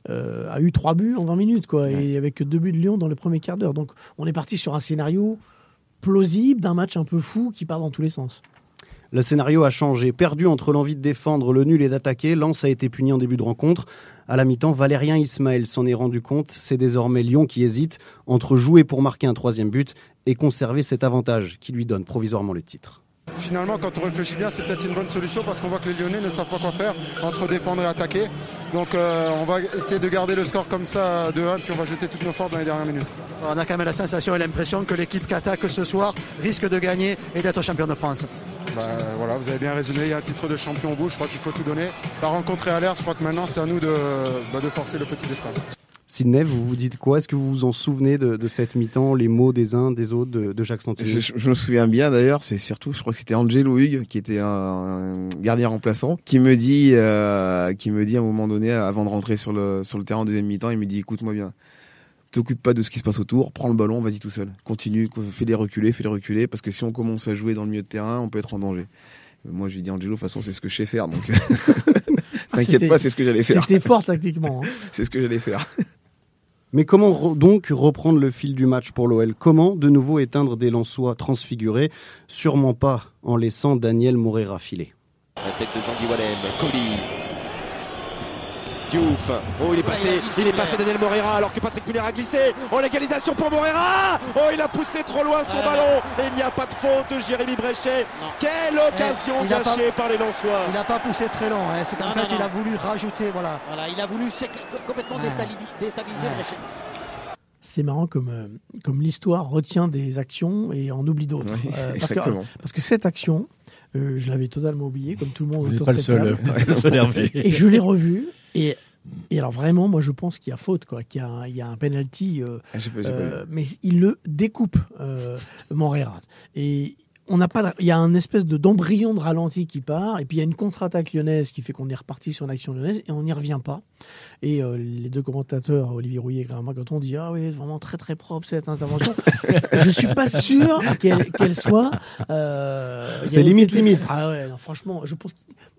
[0.09, 2.97] euh, a eu trois buts en 20 minutes, quoi, et avec deux buts de Lyon
[2.99, 3.75] dans le premier quart d'heure.
[3.75, 5.39] Donc, on est parti sur un scénario
[6.01, 8.43] plausible d'un match un peu fou qui part dans tous les sens.
[9.11, 10.13] Le scénario a changé.
[10.13, 13.39] Perdu entre l'envie de défendre, le nul et d'attaquer, Lens a été puni en début
[13.39, 13.87] de rencontre.
[14.27, 16.51] À la mi-temps, Valérien Ismaël s'en est rendu compte.
[16.51, 19.95] C'est désormais Lyon qui hésite entre jouer pour marquer un troisième but
[20.27, 23.03] et conserver cet avantage qui lui donne provisoirement le titre.
[23.39, 25.95] Finalement, quand on réfléchit bien, c'est peut-être une bonne solution parce qu'on voit que les
[25.95, 28.25] Lyonnais ne savent pas quoi faire entre défendre et attaquer.
[28.73, 31.77] Donc euh, on va essayer de garder le score comme ça de 1 puis on
[31.77, 33.07] va jeter toutes nos forces dans les dernières minutes.
[33.49, 36.69] On a quand même la sensation et l'impression que l'équipe qui attaque ce soir risque
[36.69, 38.27] de gagner et d'être champion de France.
[38.75, 38.83] Bah,
[39.17, 41.15] voilà, vous avez bien résumé, il y a un titre de champion au bout, je
[41.15, 41.87] crois qu'il faut tout donner.
[42.21, 43.95] La rencontre est à l'air, je crois que maintenant c'est à nous de,
[44.53, 45.49] bah, de forcer le petit destin.
[46.11, 47.19] Sidney, vous vous dites quoi?
[47.19, 50.15] Est-ce que vous vous en souvenez de, de cette mi-temps, les mots des uns, des
[50.15, 51.07] autres, de, de Jacques Santini?
[51.07, 54.07] Je, je- je me souviens bien d'ailleurs, c'est surtout, je crois que c'était Angelo Hugues
[54.09, 58.23] qui était un, un gardien remplaçant, qui me dit, euh, qui me dit à un
[58.23, 60.87] moment donné, avant de rentrer sur le sur le terrain en deuxième mi-temps, il me
[60.87, 61.53] dit, écoute-moi bien,
[62.31, 65.11] t'occupe pas de ce qui se passe autour, prends le ballon, vas-y tout seul, continue,
[65.31, 67.87] fais-les reculer, fais-les reculer, parce que si on commence à jouer dans le milieu de
[67.87, 68.87] terrain, on peut être en danger.
[69.47, 71.21] Moi, je lui dis Angelo, de toute façon, c'est ce que je sais faire, donc
[72.53, 73.61] t'inquiète C'était- pas, c'est ce que j'allais faire.
[73.63, 74.63] C'était fort tactiquement.
[74.65, 74.69] hein.
[74.93, 75.67] c'est ce que j'allais faire.
[76.73, 80.71] Mais comment donc reprendre le fil du match pour l'OL Comment de nouveau éteindre des
[80.71, 81.91] Lensois transfigurés
[82.27, 84.93] Sûrement pas en laissant Daniel Moreira filer?
[85.37, 87.18] La tête de Jean-Guy Wallem.
[88.91, 89.31] Diouf.
[89.63, 92.39] Oh, il est passé, il est passé Daniel Moreira alors que Patrick Muller a glissé.
[92.73, 94.19] Oh, l'égalisation pour Moreira.
[94.37, 96.01] Oh, il a poussé trop loin son ballon.
[96.19, 98.07] Et il n'y a pas de faute de Jérémy Bréchet.
[98.41, 100.61] Quelle occasion Eh, a pas- gâchée par les Lensois.
[100.69, 101.83] Il n'a pas poussé très long, hein.
[101.85, 102.45] c'est qu'en fait non, il non.
[102.45, 103.61] a voulu rajouter, voilà.
[103.69, 104.25] Voilà, il a voulu
[104.87, 106.57] complètement déstabiliser, déstabiliser Bréchet.
[107.61, 108.49] C'est marrant comme, euh,
[108.83, 111.53] comme l'histoire retient des actions et en oublie d'autres.
[111.53, 112.45] Oui, parce, que, exactement.
[112.61, 113.47] parce que cette action,
[113.97, 116.15] euh, je l'avais totalement oubliée, comme tout le monde Vous autour pas de le cette
[116.17, 116.39] seul, table.
[116.41, 117.31] vous n'êtes pas le seul, Hervé.
[117.35, 118.25] Et je l'ai revue.
[118.61, 118.77] Et,
[119.31, 121.47] et alors vraiment, moi je pense qu'il y a faute, quoi, qu'il y a, un-
[121.47, 122.43] il y a un penalty.
[122.43, 122.79] euh, Ah,
[123.11, 125.39] euh, mais il le découpe, euh,
[125.71, 126.21] Moreira.
[126.55, 126.97] Et
[127.31, 130.19] on n'a pas, de- il y a un espèce de d'embryon de ralenti qui part,
[130.19, 132.73] et puis il y a une contre-attaque lyonnaise qui fait qu'on est reparti sur l'action
[132.73, 133.83] lyonnaise et on n'y revient pas.
[134.41, 137.51] Et euh, les deux commentateurs, Olivier Rouillet et Grégoire quand on dit ah oui, c'est
[137.59, 139.15] vraiment très très propre cette intervention,
[139.75, 141.91] je suis pas sûr qu'elle qu'elle soit.
[142.31, 144.07] euh, C'est limite, limite.
[144.09, 145.33] Ah ouais, non, franchement, je pense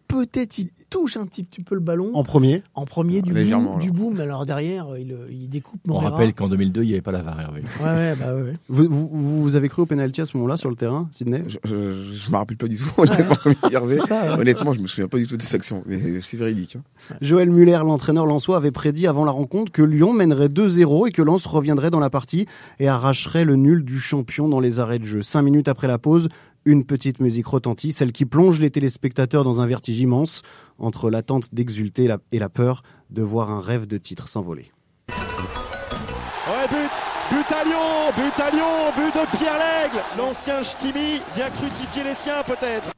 [0.09, 2.09] peut-être il touche un petit, petit peu le ballon.
[2.15, 5.93] En premier En premier du boom, du boom, mais alors derrière, il, il découpe On
[5.93, 6.09] Moreira.
[6.11, 7.61] rappelle qu'en 2002, il n'y avait pas la VAR, Hervé.
[7.79, 8.53] Ouais, ouais, bah ouais.
[8.69, 11.43] Vous, vous, vous avez cru au penalty à ce moment-là sur le terrain, Sidney?
[11.47, 13.99] Je, je me rappelle pas du tout, honnêtement, comme Hervé.
[13.99, 14.41] C'est ça, ouais.
[14.41, 16.75] Honnêtement, je me souviens pas du tout de cette action, mais c'est véridique.
[16.77, 17.15] hein.
[17.21, 21.21] Joël Muller, l'entraîneur lensois, avait prédit avant la rencontre que Lyon mènerait 2-0 et que
[21.21, 22.47] Lens reviendrait dans la partie
[22.79, 25.21] et arracherait le nul du champion dans les arrêts de jeu.
[25.21, 26.29] Cinq minutes après la pause,
[26.65, 30.41] une petite musique retentit, celle qui plonge les téléspectateurs dans un vertige immense
[30.77, 34.71] entre l'attente d'exulter et la- peur de voir un rêve de titre s'envoler.
[35.09, 36.89] Ouais, but,
[37.31, 40.03] but à Lyon, but à Lyon, but de Pierre Lègle.
[40.17, 42.89] L'ancien Ch'timi vient crucifier les siens peut-être.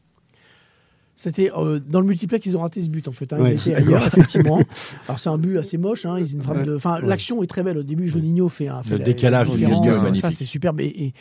[1.15, 3.32] C'était euh, dans le multiplex, ils ont raté ce but en fait.
[3.32, 3.39] Hein.
[3.39, 4.60] Ouais, ils étaient ailleurs, effectivement.
[5.08, 6.06] Alors c'est un but assez moche.
[6.06, 6.17] Hein.
[6.19, 6.76] Ils une frappe de.
[6.76, 7.08] Enfin, Ouais.
[7.08, 7.78] l'action est très belle.
[7.78, 8.82] Au début, Juninho fait un.
[8.82, 10.80] Fait Le la- décalage la Ça, c'est superbe.
[10.82, 11.13] Et, et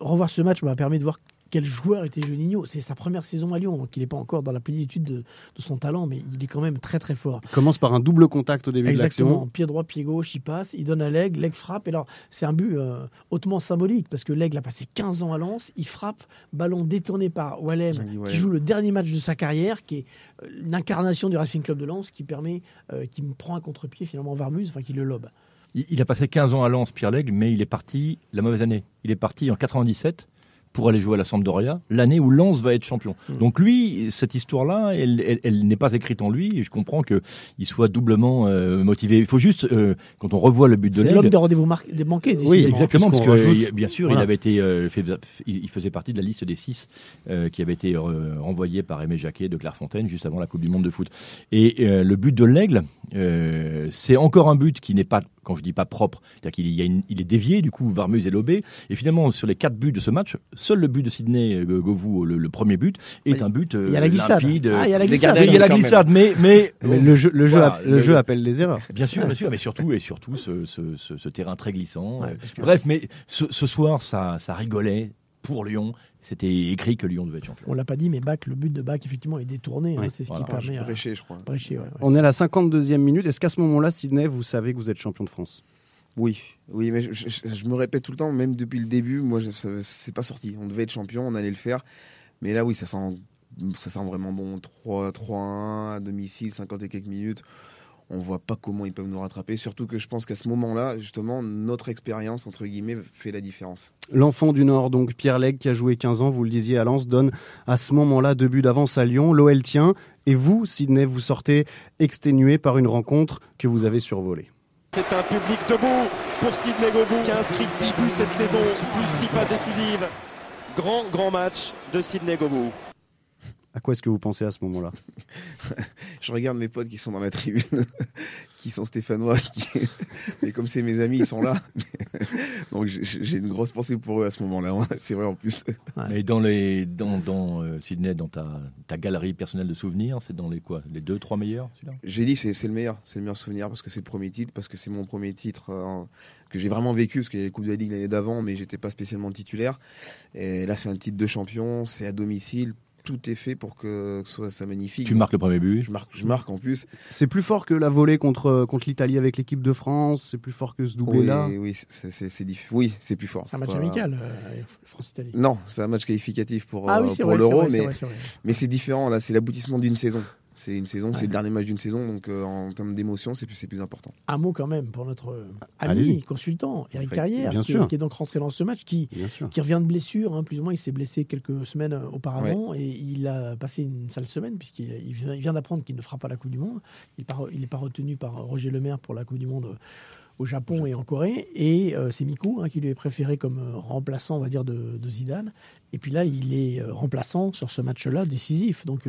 [0.00, 1.18] revoir ce match m'a permis de voir
[1.50, 2.64] quel joueur était Juninho.
[2.64, 5.16] C'est sa première saison à Lyon, donc il n'est pas encore dans la plénitude de,
[5.16, 5.24] de
[5.62, 7.40] son talent, mais il est quand même très très fort.
[7.44, 9.28] Il commence par un double contact au début Exactement.
[9.28, 9.46] de l'action.
[9.48, 11.88] Pied droit, pied gauche, il passe, il donne à l'aigle, l'aigle frappe.
[11.88, 15.32] Et alors, c'est un but euh, hautement symbolique parce que l'aigle a passé 15 ans
[15.32, 18.24] à Lens, il frappe, ballon détourné par Wallem.
[18.24, 20.04] qui joue le dernier match de sa carrière, qui est
[20.42, 24.06] euh, l'incarnation du Racing Club de Lens, qui permet, euh, qui me prend un contre-pied
[24.06, 25.28] finalement Varmus, enfin qui le lobe.
[25.74, 28.42] Il, il a passé 15 ans à Lens, Pierre Lègle, mais il est parti la
[28.42, 28.84] mauvaise année.
[29.04, 30.28] Il est parti en 97
[30.72, 33.16] pour aller jouer à la Sampdoria, l'année où Lens va être champion.
[33.28, 33.38] Hmm.
[33.38, 37.02] Donc lui, cette histoire-là, elle, elle- elle n'est pas écrite en lui, et je comprends
[37.02, 37.20] qu'il
[37.66, 39.18] soit doublement euh, motivé.
[39.18, 42.38] Il faut juste, euh, quand on revoit le but de l'homme des rendez-vous manqués.
[42.44, 44.20] Oui, exactement, parce que rajoute- il- bien sûr, Voilà.
[44.20, 45.04] il avait été, euh, fait-
[45.46, 46.88] il faisait partie de la liste des six
[47.28, 50.60] euh, qui avait été euh, renvoyés par Aimé Jacquet de Clairefontaine juste avant la Coupe
[50.60, 51.08] du Monde de foot.
[51.52, 55.54] Et euh, le but de l'aigle, euh, c'est encore un but qui n'est pas, quand
[55.54, 58.26] je dis pas propre, c'est-à-dire qu'il y a une- il est dévié, du coup Varmus
[58.26, 58.62] est lobé.
[58.90, 61.80] Et finalement, sur les quatre buts de ce match, seul le but de Sydney euh,
[61.80, 64.42] Govou, le, le premier but, est un but euh, Il y a la glissade.
[64.42, 64.72] limpide.
[64.74, 65.36] Ah, il y a la Mais glissade.
[65.42, 68.00] Il y a la glissade, mais mais, Mais le jeu, le jeu, Voilà, app- le
[68.00, 68.80] jeu appelle les erreurs.
[68.92, 72.20] Bien sûr, bien sûr, mais surtout et surtout ce, ce- ce- ce terrain très glissant.
[72.20, 75.92] Ouais, Euh, Bref, mais ce, ce soir, ça, ça rigolait pour Lyon.
[76.20, 77.66] C'était écrit que Lyon devait être champion.
[77.68, 79.96] On l'a pas dit, mais Bach, le but de Bach, effectivement, est détourné.
[79.96, 80.44] hein, c'est ce Voilà.
[80.44, 81.38] qui permet à Bréché, je crois.
[81.46, 81.90] Bréché, ouais, ouais.
[82.02, 83.24] On est à la 52e minute.
[83.26, 85.64] Est-ce qu'à ce moment-là, Sydney, vous savez que vous êtes champion de France?
[86.16, 89.20] Oui, oui, mais je, je- je me répète tout le temps, même depuis le début,
[89.20, 89.40] moi,
[89.82, 90.56] c'est pas sorti.
[90.60, 91.84] On devait être champion, on allait le faire.
[92.42, 93.16] Mais là, oui, ça sent,
[93.74, 94.58] ça sent vraiment bon.
[94.58, 97.42] 3 3-1 à domicile, 50 et quelques minutes.
[98.12, 99.56] On voit pas comment ils peuvent nous rattraper.
[99.56, 103.92] Surtout que je pense qu'à ce moment-là, justement, notre expérience, entre guillemets, fait la différence.
[104.12, 106.84] L'enfant du Nord, donc Pierre Legge, qui a joué 15 ans, vous le disiez à
[106.84, 107.30] Lens, donne
[107.68, 109.32] à ce moment-là deux buts d'avance à Lyon.
[109.32, 109.94] L'OL tient.
[110.26, 111.66] Et vous, Sydney, vous sortez
[112.00, 114.50] exténué par une rencontre que vous avez survolée.
[114.92, 116.08] C'est un public debout
[116.40, 120.06] pour Sidney Govou qui a inscrit 10 buts cette saison, plus 6 passes décisives.
[120.76, 122.72] Grand, grand match de Sidney Govou.
[123.72, 124.90] À quoi est-ce que vous pensez à ce moment-là?
[126.20, 127.62] Je regarde mes potes qui sont dans la tribune,
[128.56, 129.68] qui sont stéphanois, qui...
[130.42, 131.54] mais comme c'est mes amis, ils sont là.
[132.72, 134.70] Donc j'ai- une grosse pensée pour eux à ce moment-là.
[134.70, 134.88] hein.
[134.98, 135.62] C'est vrai en plus.
[136.12, 140.34] Et dans les dans, dans euh, Sydney, dans ta, ta galerie personnelle de souvenirs, c'est
[140.34, 140.82] dans les quoi?
[140.92, 141.70] Les deux, trois meilleurs
[142.02, 144.30] J'ai dit c'est c'est le meilleur, c'est le meilleur souvenir parce que c'est le premier
[144.30, 146.02] titre, parce que c'est mon premier titre euh,
[146.50, 148.42] que j'ai vraiment vécu, parce qu'il y a les Coupes de la Ligue l'année d'avant,
[148.42, 149.78] mais j'étais pas spécialement titulaire.
[150.34, 152.74] Et là c'est un titre de champion, c'est à domicile,
[153.04, 155.06] tout est fait pour que ce soit ça magnifique.
[155.06, 155.82] Tu marques le premier but.
[155.82, 156.86] Je marque, je marque en plus.
[157.10, 160.28] C'est plus fort que la volée contre, contre l'Italie avec l'équipe de France.
[160.30, 161.46] C'est plus fort que ce doublé-là.
[161.48, 163.44] Oui, oui, c'est- c'est c'est diff- oui, c'est plus fort.
[163.48, 165.32] C'est un match Pas- amical, euh, France-Italie.
[165.34, 167.94] Non, c'est un match qualificatif pour, Ah oui, c'est pour vrai, c'est l'Euro, mais, vrai,
[167.94, 168.14] c'est vrai.
[168.44, 169.08] mais c'est différent.
[169.08, 170.22] Là, c'est l'aboutissement d'une saison.
[170.60, 173.46] C'est une saison, c'est le dernier match d'une saison, donc euh, en termes d'émotion, c'est
[173.46, 174.10] plus, important.
[174.28, 175.46] Un mot quand même pour notre euh,
[175.78, 177.88] ami, consultant, Eric Après, Carrière, bien qui, sûr.
[177.88, 179.08] qui est donc rentré dans ce match, qui,
[179.50, 182.74] qui revient de blessure, hein, plus ou moins, il s'est blessé quelques semaines euh, auparavant,
[182.74, 186.28] et il a passé une sale semaine, puisqu'il il vient, d'apprendre qu'il ne fera pas
[186.28, 186.80] la Coupe du Monde.
[187.16, 189.74] Il n'est pas retenu par Roger Lemaire pour la Coupe du Monde euh,
[190.40, 193.58] au Japon et en Corée, et euh, c'est Miku hein, qui lui est préféré comme
[193.58, 195.52] euh, remplaçant, on va dire, de, de Zidane.
[195.92, 198.86] Et puis là, il est euh, remplaçant sur ce match-là, décisif.
[198.86, 199.02] Donc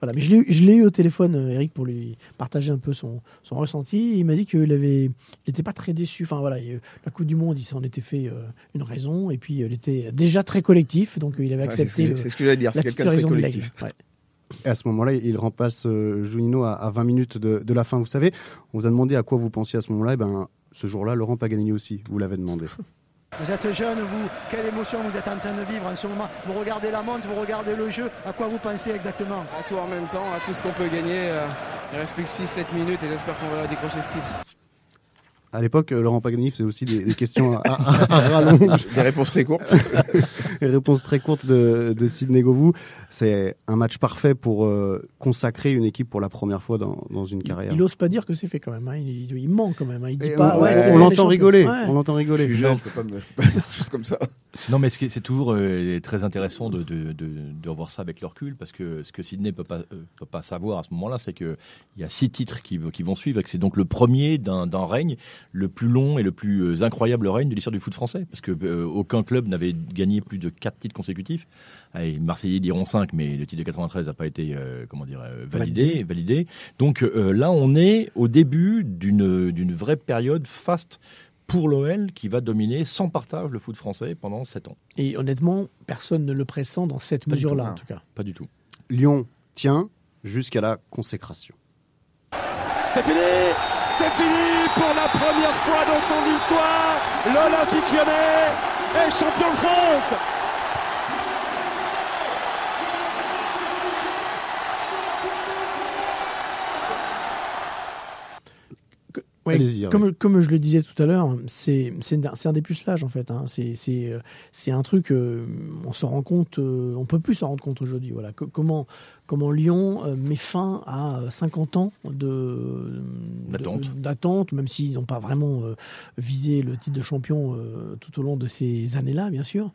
[0.00, 0.12] voilà.
[0.16, 4.18] Mais je l'ai eu- au téléphone, Eric, pour lui partager un peu son, son ressenti.
[4.18, 5.10] Il m'a dit qu'il avait,
[5.46, 6.24] n'était pas très déçu.
[6.24, 8.28] Enfin voilà, il- la Coupe du Monde, il s'en était fait
[8.74, 9.30] une raison.
[9.30, 11.86] Et puis, il était déjà très collectif, donc il avait Ouais, accepté.
[11.86, 13.70] c'est ce que- le- c'est ce que j'allais dire, c'est quelqu'un de très collectif.
[13.82, 13.90] Ouais.
[14.64, 17.84] Et à ce moment-là, il remplace euh, Juninho à, à 20 minutes de, de la
[17.84, 17.98] fin.
[17.98, 18.32] Vous savez,
[18.72, 20.14] on vous a demandé à quoi vous pensiez à ce moment-là.
[20.14, 22.66] Et ben, ce jour-là, Laurent Paganini aussi, vous l'avez demandé.
[23.40, 26.28] Vous êtes jeune, vous, quelle émotion vous êtes en train de vivre en ce moment
[26.46, 29.44] Vous regardez la montre, vous regardez le jeu, à quoi vous pensez exactement?
[29.58, 31.28] À tout en même temps, à tout ce qu'on peut gagner.
[31.30, 31.46] euh,
[31.92, 34.26] il reste plus que 6-7 minutes et j'espère qu'on va décrocher ce titre.
[35.52, 38.86] À l'époque, euh, Laurent Paganini faisait aussi des, des questions à, à- à rallonge.
[38.94, 39.74] Des réponses très courtes.
[40.60, 42.72] Des réponses très courtes de, de Sidney Govou.
[43.10, 47.24] C'est un match parfait pour euh, consacrer une équipe pour la première fois dans, dans
[47.26, 47.72] une carrière.
[47.72, 48.88] Il n'ose pas dire que c'est fait quand même.
[48.88, 48.96] hein.
[48.96, 50.04] Il, il- ment quand même.
[50.04, 50.10] hein.
[50.10, 50.56] Il dit pas.
[50.58, 51.84] on- ouais, on l'entend rigoler, Ouais.
[51.86, 52.48] on l'entend rigoler.
[52.48, 53.20] Je suis jeune, je peux pas me
[53.76, 54.18] juste comme ça.
[54.70, 57.28] Non, mais c'est toujours euh, très intéressant de, de, de,
[57.62, 60.02] de revoir ça avec le recul, parce que ce que Sydney ne peut pas, euh,
[60.18, 61.56] peut pas savoir à ce moment-là, c'est qu'il
[61.96, 64.66] y a six titres qui, qui vont suivre, et que c'est donc le premier d'un
[64.86, 65.16] règne,
[65.52, 68.40] le plus long et le plus euh, incroyable règne de l'histoire du foot français, parce
[68.40, 71.46] que euh, aucun club n'avait gagné plus de quatre titres consécutifs.
[71.94, 75.06] Allez, les Marseillais diront 5, mais le titre de 93 n'a pas été euh, comment
[75.06, 76.46] dire, validé, validé.
[76.78, 81.00] Donc euh, là, on est au début d'une d'une vraie période faste
[81.46, 84.76] pour l'OL qui va dominer sans partage le foot français pendant 7 ans.
[84.98, 88.02] Et honnêtement, personne ne le pressent dans cette mesure-là, en tout cas.
[88.14, 88.46] Pas du tout.
[88.90, 89.88] Lyon tient
[90.22, 91.54] jusqu'à la consécration.
[92.90, 98.46] C'est fini C'est fini pour la première fois dans son histoire L'Olympique lyonnais
[98.94, 100.14] est champion de France
[109.48, 109.58] Ouais,
[109.90, 113.30] comme, comme je le disais tout à l'heure, c'est c'est un, dépucelage en fait.
[113.30, 113.44] Hein.
[113.46, 114.20] C'est c'est euh,
[114.52, 115.46] c'est un truc, euh,
[115.86, 118.10] on s'en rend compte, euh, on peut plus s'en rendre compte aujourd'hui.
[118.10, 118.86] Voilà, Co- comment
[119.28, 123.00] comment Lyon euh, met fin à 50 ans de
[123.96, 124.52] D'attente.
[124.52, 125.74] même s'ils n'ont pas vraiment euh,
[126.16, 129.70] visé le titre de champion euh, tout au long de ces années-là, bien sûr.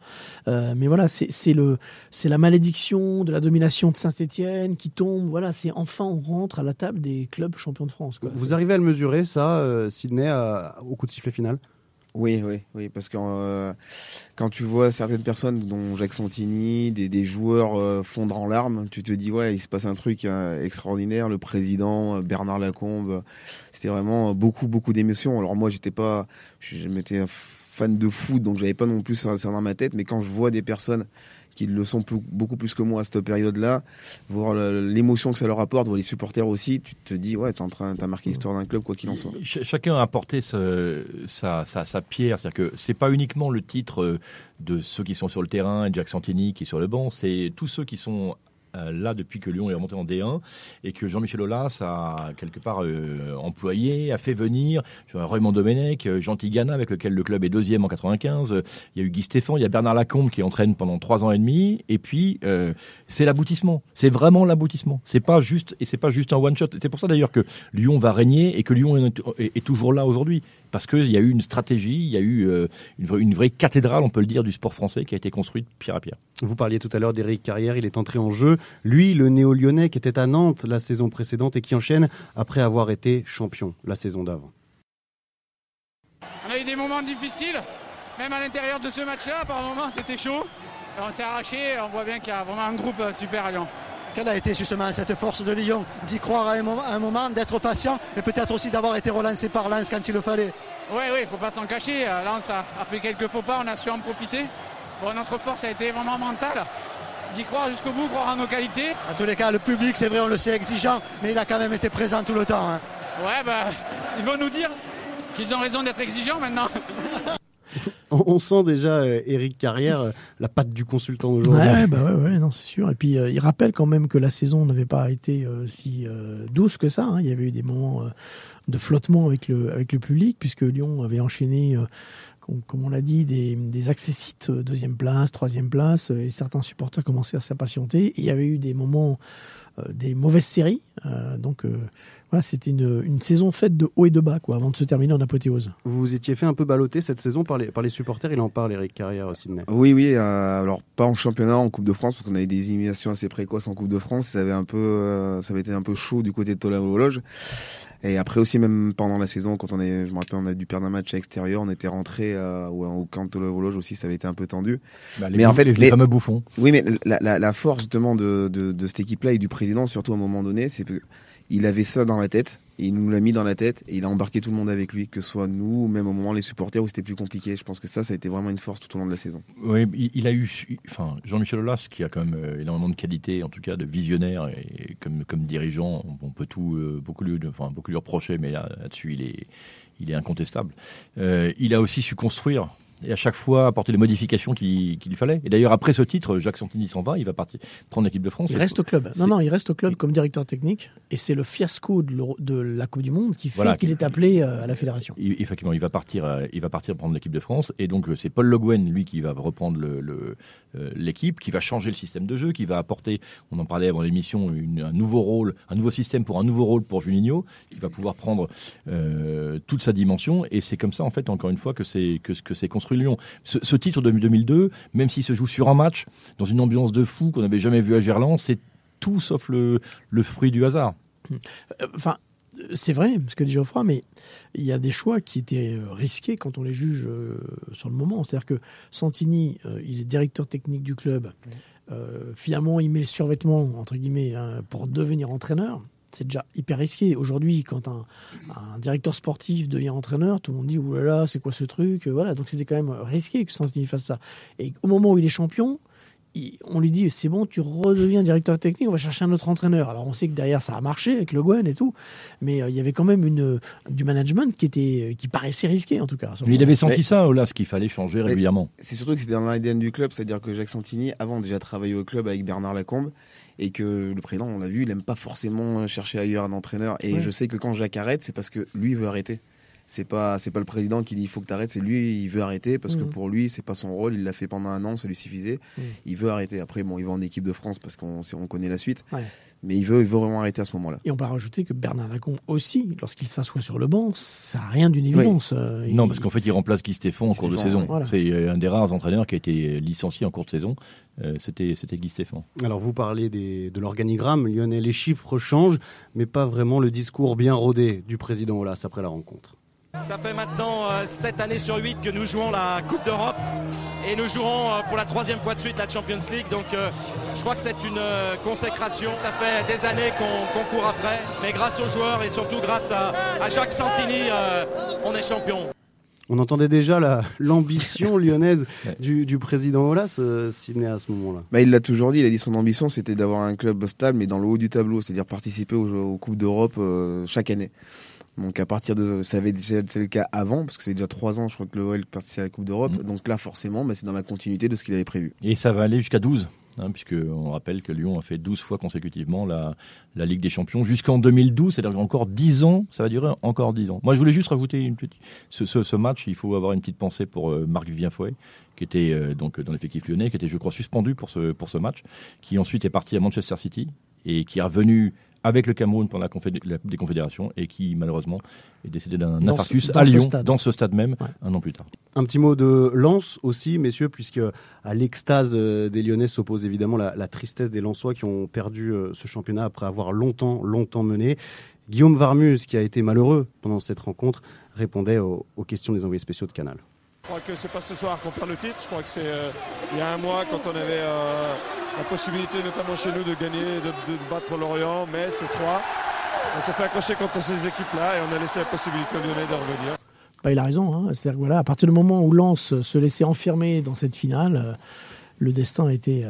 [0.48, 1.78] Euh, mais voilà, c'est c'est le
[2.12, 5.30] c'est la malédiction de la domination de Saint-Étienne qui tombe.
[5.30, 8.20] Voilà, c'est enfin on rentre à la table des clubs champions de France.
[8.20, 8.30] quoi.
[8.34, 11.60] Vous arrivez à le mesurer, ça, euh, Sydney, à- au coup de sifflet final?
[12.16, 13.74] Oui, oui, oui, parce que euh,
[14.36, 18.88] quand tu vois certaines personnes, dont Jacques Santini, des, des joueurs euh, fondre en larmes,
[18.92, 21.28] tu te dis ouais, il se passe un truc euh, extraordinaire.
[21.28, 23.22] Le président euh, Bernard Lacombe, euh,
[23.72, 25.40] c'était vraiment euh, beaucoup, beaucoup d'émotions.
[25.40, 26.28] Alors moi, j'étais pas,
[26.60, 29.96] je m'étais fan de foot, donc j'avais pas non plus ça dans ma tête.
[29.96, 31.06] Mais quand je vois des personnes
[31.56, 33.84] qui le sont beaucoup plus que moi à cette période-là,
[34.30, 37.62] voir l'émotion que ça leur apporte, voir les supporters aussi, tu te dis, ouais, t'es
[37.62, 39.32] en train, t'as marqué l'histoire d'un club, quoi qu'il en soit.
[39.44, 40.64] Ch- chacun a apporté sa,
[42.10, 42.40] pierre.
[42.40, 44.20] C'est-à-dire que c'est pas uniquement le titre euh,
[44.60, 47.52] de ceux qui sont sur le terrain Jack Santini qui est sur le banc, c'est
[47.56, 48.36] tous ceux qui sont
[48.76, 50.40] euh, là depuis que Lyon est remonté en D1
[50.84, 54.84] et que Jean-Michel Aulas a quelque part euh, employé, a fait venir
[55.14, 58.52] Raymond Domenech, euh, Jean Tigana avec lequel le club est deuxième en 95.
[58.52, 58.64] euh,
[58.96, 61.24] Il y a eu Guy Stéphane, il y a Bernard Lacombe qui entraîne pendant trois
[61.24, 61.84] ans et demi.
[61.90, 62.74] Et puis euh,
[63.08, 63.84] c'est l'aboutissement.
[63.94, 65.02] C'est vraiment l'aboutissement.
[65.04, 66.68] C'est pas juste et c'est pas juste un one shot.
[66.82, 70.42] C'est pour ça d'ailleurs que Lyon va régner et que Lyon est toujours là aujourd'hui
[70.74, 73.34] parce qu'il y a eu une stratégie, il y a eu euh, une, vraie- une
[73.36, 76.00] vraie cathédrale, on peut le dire, du sport français qui a été construite pierre à
[76.02, 76.18] pierre.
[76.42, 78.58] Vous parliez tout à l'heure d'Éric Carrière, il est entré en jeu.
[78.84, 82.90] Lui, le néo-lyonnais qui était à Nantes la saison précédente et qui enchaîne après avoir
[82.90, 84.52] été champion la saison d'avant.
[86.48, 87.62] On a eu des moments difficiles,
[88.18, 90.44] même à l'intérieur de ce match-là, par moments c'était chaud.
[90.98, 93.52] Et on s'est arraché, on voit bien qu'il y a vraiment un groupe super à
[93.52, 93.68] Lyon.
[94.16, 97.98] Quelle a été justement cette force de Lyon D'y croire à un moment, d'être patient
[98.16, 100.54] et peut-être aussi d'avoir été relancé par Lens quand il le fallait?
[100.92, 102.06] Oui, oui, il faut pas s'en cacher.
[102.08, 104.46] Euh, Lens a, a fait quelques faux pas, on a su en profiter.
[105.02, 106.64] Bon, notre force a été vraiment mentale.
[107.36, 108.92] D'y croire jusqu'au bout, croire en nos qualités.
[109.10, 111.46] En tous les cas, le public, c'est vrai, on le sait, exigeant, mais il a
[111.46, 112.70] quand même été présent tout le temps.
[112.70, 112.80] hein.
[113.26, 113.66] Ouais, bah,
[114.20, 114.70] ils vont nous dire
[115.36, 116.68] qu'ils ont raison d'être exigeants maintenant.
[118.12, 121.68] On, sent déjà euh, Éric Carrière, euh, la patte du consultant d'aujourd'hui.
[121.68, 122.90] Ouais, bah ouais, non, c'est sûr.
[122.90, 126.06] Et puis, euh, il rappelle quand même que la saison n'avait pas été si
[126.52, 127.06] douce que ça.
[127.06, 127.22] hein.
[127.22, 128.04] Il y avait eu des moments
[128.68, 131.78] de flottement avec le, public, puisque Lyon avait enchaîné,
[132.40, 137.04] com- comme on l'a dit, des, des accessites, deuxième place, troisième place, et certains supporters
[137.04, 138.14] commençaient à s'impatienter.
[138.18, 139.18] Il y avait eu des moments,
[139.90, 140.82] des mauvaises séries.
[141.38, 141.66] Donc,
[142.34, 144.84] voilà, c'était une, une saison faite de haut et de bas, quoi, avant de se
[144.84, 145.72] terminer en apothéose.
[145.86, 148.40] Vous vous étiez fait un peu balloter cette saison par les, par les supporters, il
[148.40, 149.62] en parle Éric Carrière Sydney.
[149.68, 150.16] Oui, oui.
[150.16, 153.30] euh, alors pas en championnat, en Coupe de France, parce qu'on avait des éliminations assez
[153.30, 154.30] précoces en Coupe de France.
[154.30, 156.80] Ça avait un peu, euh, ça avait été un peu chaud du côté de Tola
[156.80, 157.22] Loge.
[158.02, 160.56] Et après aussi, même pendant la saison, quand on est, je me rappelle, on a
[160.56, 164.08] dû perdre un match à l'extérieur, on était rentré euh, au, camp de aussi, ça
[164.08, 164.82] avait été un peu tendu.
[165.22, 166.42] Bah, les bouff- les fameux bouffons.
[166.58, 169.86] Oui, mais la, la, la force justement de, de, de cette équipe-là et du président,
[169.86, 171.00] surtout à un moment donné, c'est que
[171.50, 173.98] il avait ça dans la tête, et il nous l'a mis dans la tête, et
[173.98, 176.14] il a embarqué tout le monde avec lui, que ce soit nous, ou même au
[176.14, 177.56] moment les supporters où c'était plus compliqué.
[177.56, 179.18] Je pense que ça, ça a été vraiment une force tout au long de la
[179.18, 179.44] saison.
[179.62, 180.50] Oui, il, a eu,
[180.90, 183.86] enfin, Jean-Michel Aulas, qui a quand même euh, énormément de qualités, en tout cas de
[183.86, 188.38] visionnaire, et comme, comme dirigeant, on peut tout, euh, beaucoup, lui, enfin, beaucoup lui reprocher,
[188.38, 189.48] mais là, là-dessus, il est,
[190.00, 190.74] il est incontestable.
[191.18, 192.70] Euh, il a aussi su construire.
[193.06, 195.42] Et à chaque fois apporter les modifications qu'il lui fallait.
[195.44, 198.30] Et d'ailleurs, après ce titre, Jacques Santini s'en va, il va partir prendre l'équipe de
[198.30, 198.52] France.
[198.52, 199.12] Il reste au club.
[199.18, 200.90] Non, non, il reste au club comme directeur technique.
[201.12, 203.78] Et c'est le fiasco de, la Coupe du Monde qui fait Voilà.
[203.78, 205.14] qu'il est appelé euh, à la fédération.
[205.18, 208.08] Il- effectivement, il va partir, euh, il va partir prendre l'équipe de France, et donc
[208.10, 210.36] euh, c'est Paul Le Guen, lui, qui va reprendre le- le,
[210.96, 213.20] l'équipe, qui va changer le système de jeu, qui va apporter,
[213.52, 216.84] on en parlait avant l'émission, un nouveau rôle, un nouveau système pour un nouveau rôle
[216.84, 218.50] pour Juninho, qui va pouvoir prendre
[218.88, 222.20] euh, toute sa dimension, et c'est comme ça, en fait, encore une fois, que c'est
[222.24, 223.18] que, que c'est Lyon.
[223.44, 226.06] Ce, ce titre de 2002, même s'il se joue sur un match,
[226.38, 228.60] dans une ambiance de fou qu'on n'avait jamais vu à Gerland, c'est
[229.00, 229.80] tout sauf le,
[230.10, 230.94] le fruit du hasard.
[231.32, 232.18] Euh, Enfin,
[232.74, 234.04] c'est vrai, ce que dit Geoffroy, mais
[234.54, 237.38] il y a des choix qui étaient euh, risqués quand on les juge euh,
[237.74, 238.24] sur le moment.
[238.24, 238.60] C'est-à-dire que
[238.92, 241.34] Santini, il est directeur technique du club.
[241.92, 245.82] Euh, finalement, il met le survêtement, entre guillemets, hein, pour devenir entraîneur.
[246.16, 247.16] C'est déjà hyper risqué.
[247.16, 248.06] Aujourd'hui, quand un,
[248.80, 252.08] directeur sportif devient entraîneur, tout le monde dit Ouh là là, c'est quoi ce truc?
[252.08, 254.20] Voilà, donc c'était quand même risqué que Santini fasse ça.
[254.60, 255.80] Et au moment où il est champion,
[256.36, 259.50] il- on lui dit c'est bon, tu redeviens directeur technique, on va chercher un autre
[259.50, 259.90] entraîneur.
[259.90, 261.94] Alors on sait que derrière ça a marché avec Le Guen et tout,
[262.42, 266.02] mais euh, il y avait quand même une, du management qui était qui paraissait risqué
[266.02, 266.34] en tout cas.
[266.48, 268.70] Mais il avait senti Mais- ça, là, ce qu'il fallait changer régulièrement.
[268.82, 271.94] C'est surtout que c'était dans l'ADN du club, c'est-à-dire que Jacques Santini, avant déjà travaillé
[271.96, 273.12] au club avec Bernard Lacombe,
[273.60, 276.98] et que le président, on l'a vu, il aime pas forcément chercher ailleurs un entraîneur.
[277.02, 277.22] Et Ouais.
[277.22, 279.40] je sais que quand Jacques arrête, c'est parce que lui veut arrêter.
[279.86, 282.22] C'est pas c'est pas le président qui dit il faut que tu arrêtes, c'est lui
[282.24, 283.10] il veut arrêter parce que Mhm.
[283.10, 285.60] pour lui c'est pas son rôle, il l'a fait pendant un an, ça lui suffisait.
[285.78, 285.84] Mhm.
[286.06, 286.60] Il veut arrêter.
[286.62, 289.04] Après bon, il va en équipe de France parce qu'on on connaît la suite.
[289.12, 289.24] Ouais.
[289.66, 291.00] Mais il veut il veut vraiment arrêter à ce moment-là.
[291.06, 294.68] Et on peut rajouter que Bernard Lacombe aussi, lorsqu'il s'assoit sur le banc, ça n'a
[294.70, 295.54] rien d'une évidence.
[295.56, 297.86] Euh, Non, il- parce qu'en fait, il remplace Guy Stéphane en cours de saison.
[297.86, 298.06] voilà.
[298.06, 300.76] C'est euh, un des rares entraîneurs qui a été licencié en cours de saison.
[301.22, 302.44] Euh, C'était c'était Guy Stéphane.
[302.64, 305.78] Alors vous parlez des- de l'organigramme, Lionel, les chiffres changent,
[306.16, 309.56] mais pas vraiment le discours bien rodé du président Olas après la rencontre.
[310.02, 313.36] Ça fait maintenant 7 années sur 8 que nous jouons la Coupe d'Europe
[314.12, 316.48] et nous jouerons euh, pour la troisième fois de suite la Champions League.
[316.52, 316.90] Donc euh,
[317.36, 319.12] je crois que c'est une euh, consécration.
[319.18, 322.92] Ça fait des années qu'on qu'on court après, mais grâce aux joueurs et surtout grâce
[322.92, 324.66] à, à Jacques Santini, euh,
[325.06, 325.70] on est champion.
[326.28, 328.66] On entendait déjà la- l'ambition lyonnaise
[329.00, 331.44] du, du président Olas, euh, Sidney, à ce moment-là.
[331.52, 334.18] Bah, il l'a toujours dit, il a dit son ambition c'était d'avoir un club stable
[334.18, 337.72] mais dans le haut du tableau, c'est-à-dire participer aux, aux Coupes d'Europe euh, chaque année.
[338.38, 340.96] Donc à partir de, ça avait déjà été le cas avant, parce que ça fait
[340.96, 343.04] déjà trois ans je crois que le OL participait à la Coupe d'Europe, Mm.
[343.04, 345.34] donc là forcément bah, c'est dans la continuité de ce qu'il avait prévu.
[345.44, 346.48] Et ça va aller jusqu'à 12,
[346.80, 349.76] hein, puisque on rappelle que Lyon a fait 12 fois consécutivement la,
[350.16, 353.92] la Ligue des Champions jusqu'en 2012, c'est-à-dire encore 10 ans, ça va durer encore 10
[353.92, 354.00] ans.
[354.02, 355.14] Moi, je voulais juste rajouter une petite,
[355.52, 358.34] ce, ce, ce match, il faut avoir une petite pensée pour euh, Marc Vivien Fouet,
[358.76, 361.70] qui était euh, donc dans l'effectif lyonnais, qui était, je crois, suspendu pour ce, pour
[361.70, 362.04] ce match,
[362.42, 363.88] qui ensuite est parti à Manchester City
[364.26, 365.14] et qui est revenu
[365.44, 368.40] avec le Cameroun pendant la, confédé- la Coupe des Confédérations et qui malheureusement
[368.86, 370.46] est décédé d'un ce- infarctus à Lyon, stade.
[370.46, 371.86] dans ce stade même, un an plus tard.
[372.16, 374.40] Un petit mot de Lens aussi, messieurs, puisque
[374.84, 378.92] à l'extase euh, des Lyonnais s'oppose évidemment la, la tristesse des Lensois qui ont perdu
[378.94, 381.38] euh, ce championnat après avoir longtemps, longtemps mené.
[381.90, 384.42] Guillaume Varmus, qui a été malheureux pendant cette rencontre,
[384.76, 386.78] répondait aux, aux questions des envoyés spéciaux de Canal.
[387.24, 388.76] Je crois que c'est pas ce soir qu'on perd le titre.
[388.82, 389.50] Je crois que c'est euh,
[389.94, 391.54] il y a un mois quand on avait euh,
[391.98, 395.82] la possibilité, notamment chez nous, de gagner, de, de battre Lorient, Metz et Troyes.
[396.58, 399.48] On s'est fait accrocher contre ces équipes-là et on a laissé la possibilité aux Lyonnais
[399.48, 399.98] de revenir.
[400.44, 400.94] Bah, il a raison.
[400.94, 401.12] Hein.
[401.14, 404.74] C'est-à-dire voilà, à partir du moment où Lens se laissait enfermer dans cette finale, euh,
[405.40, 406.26] le destin était,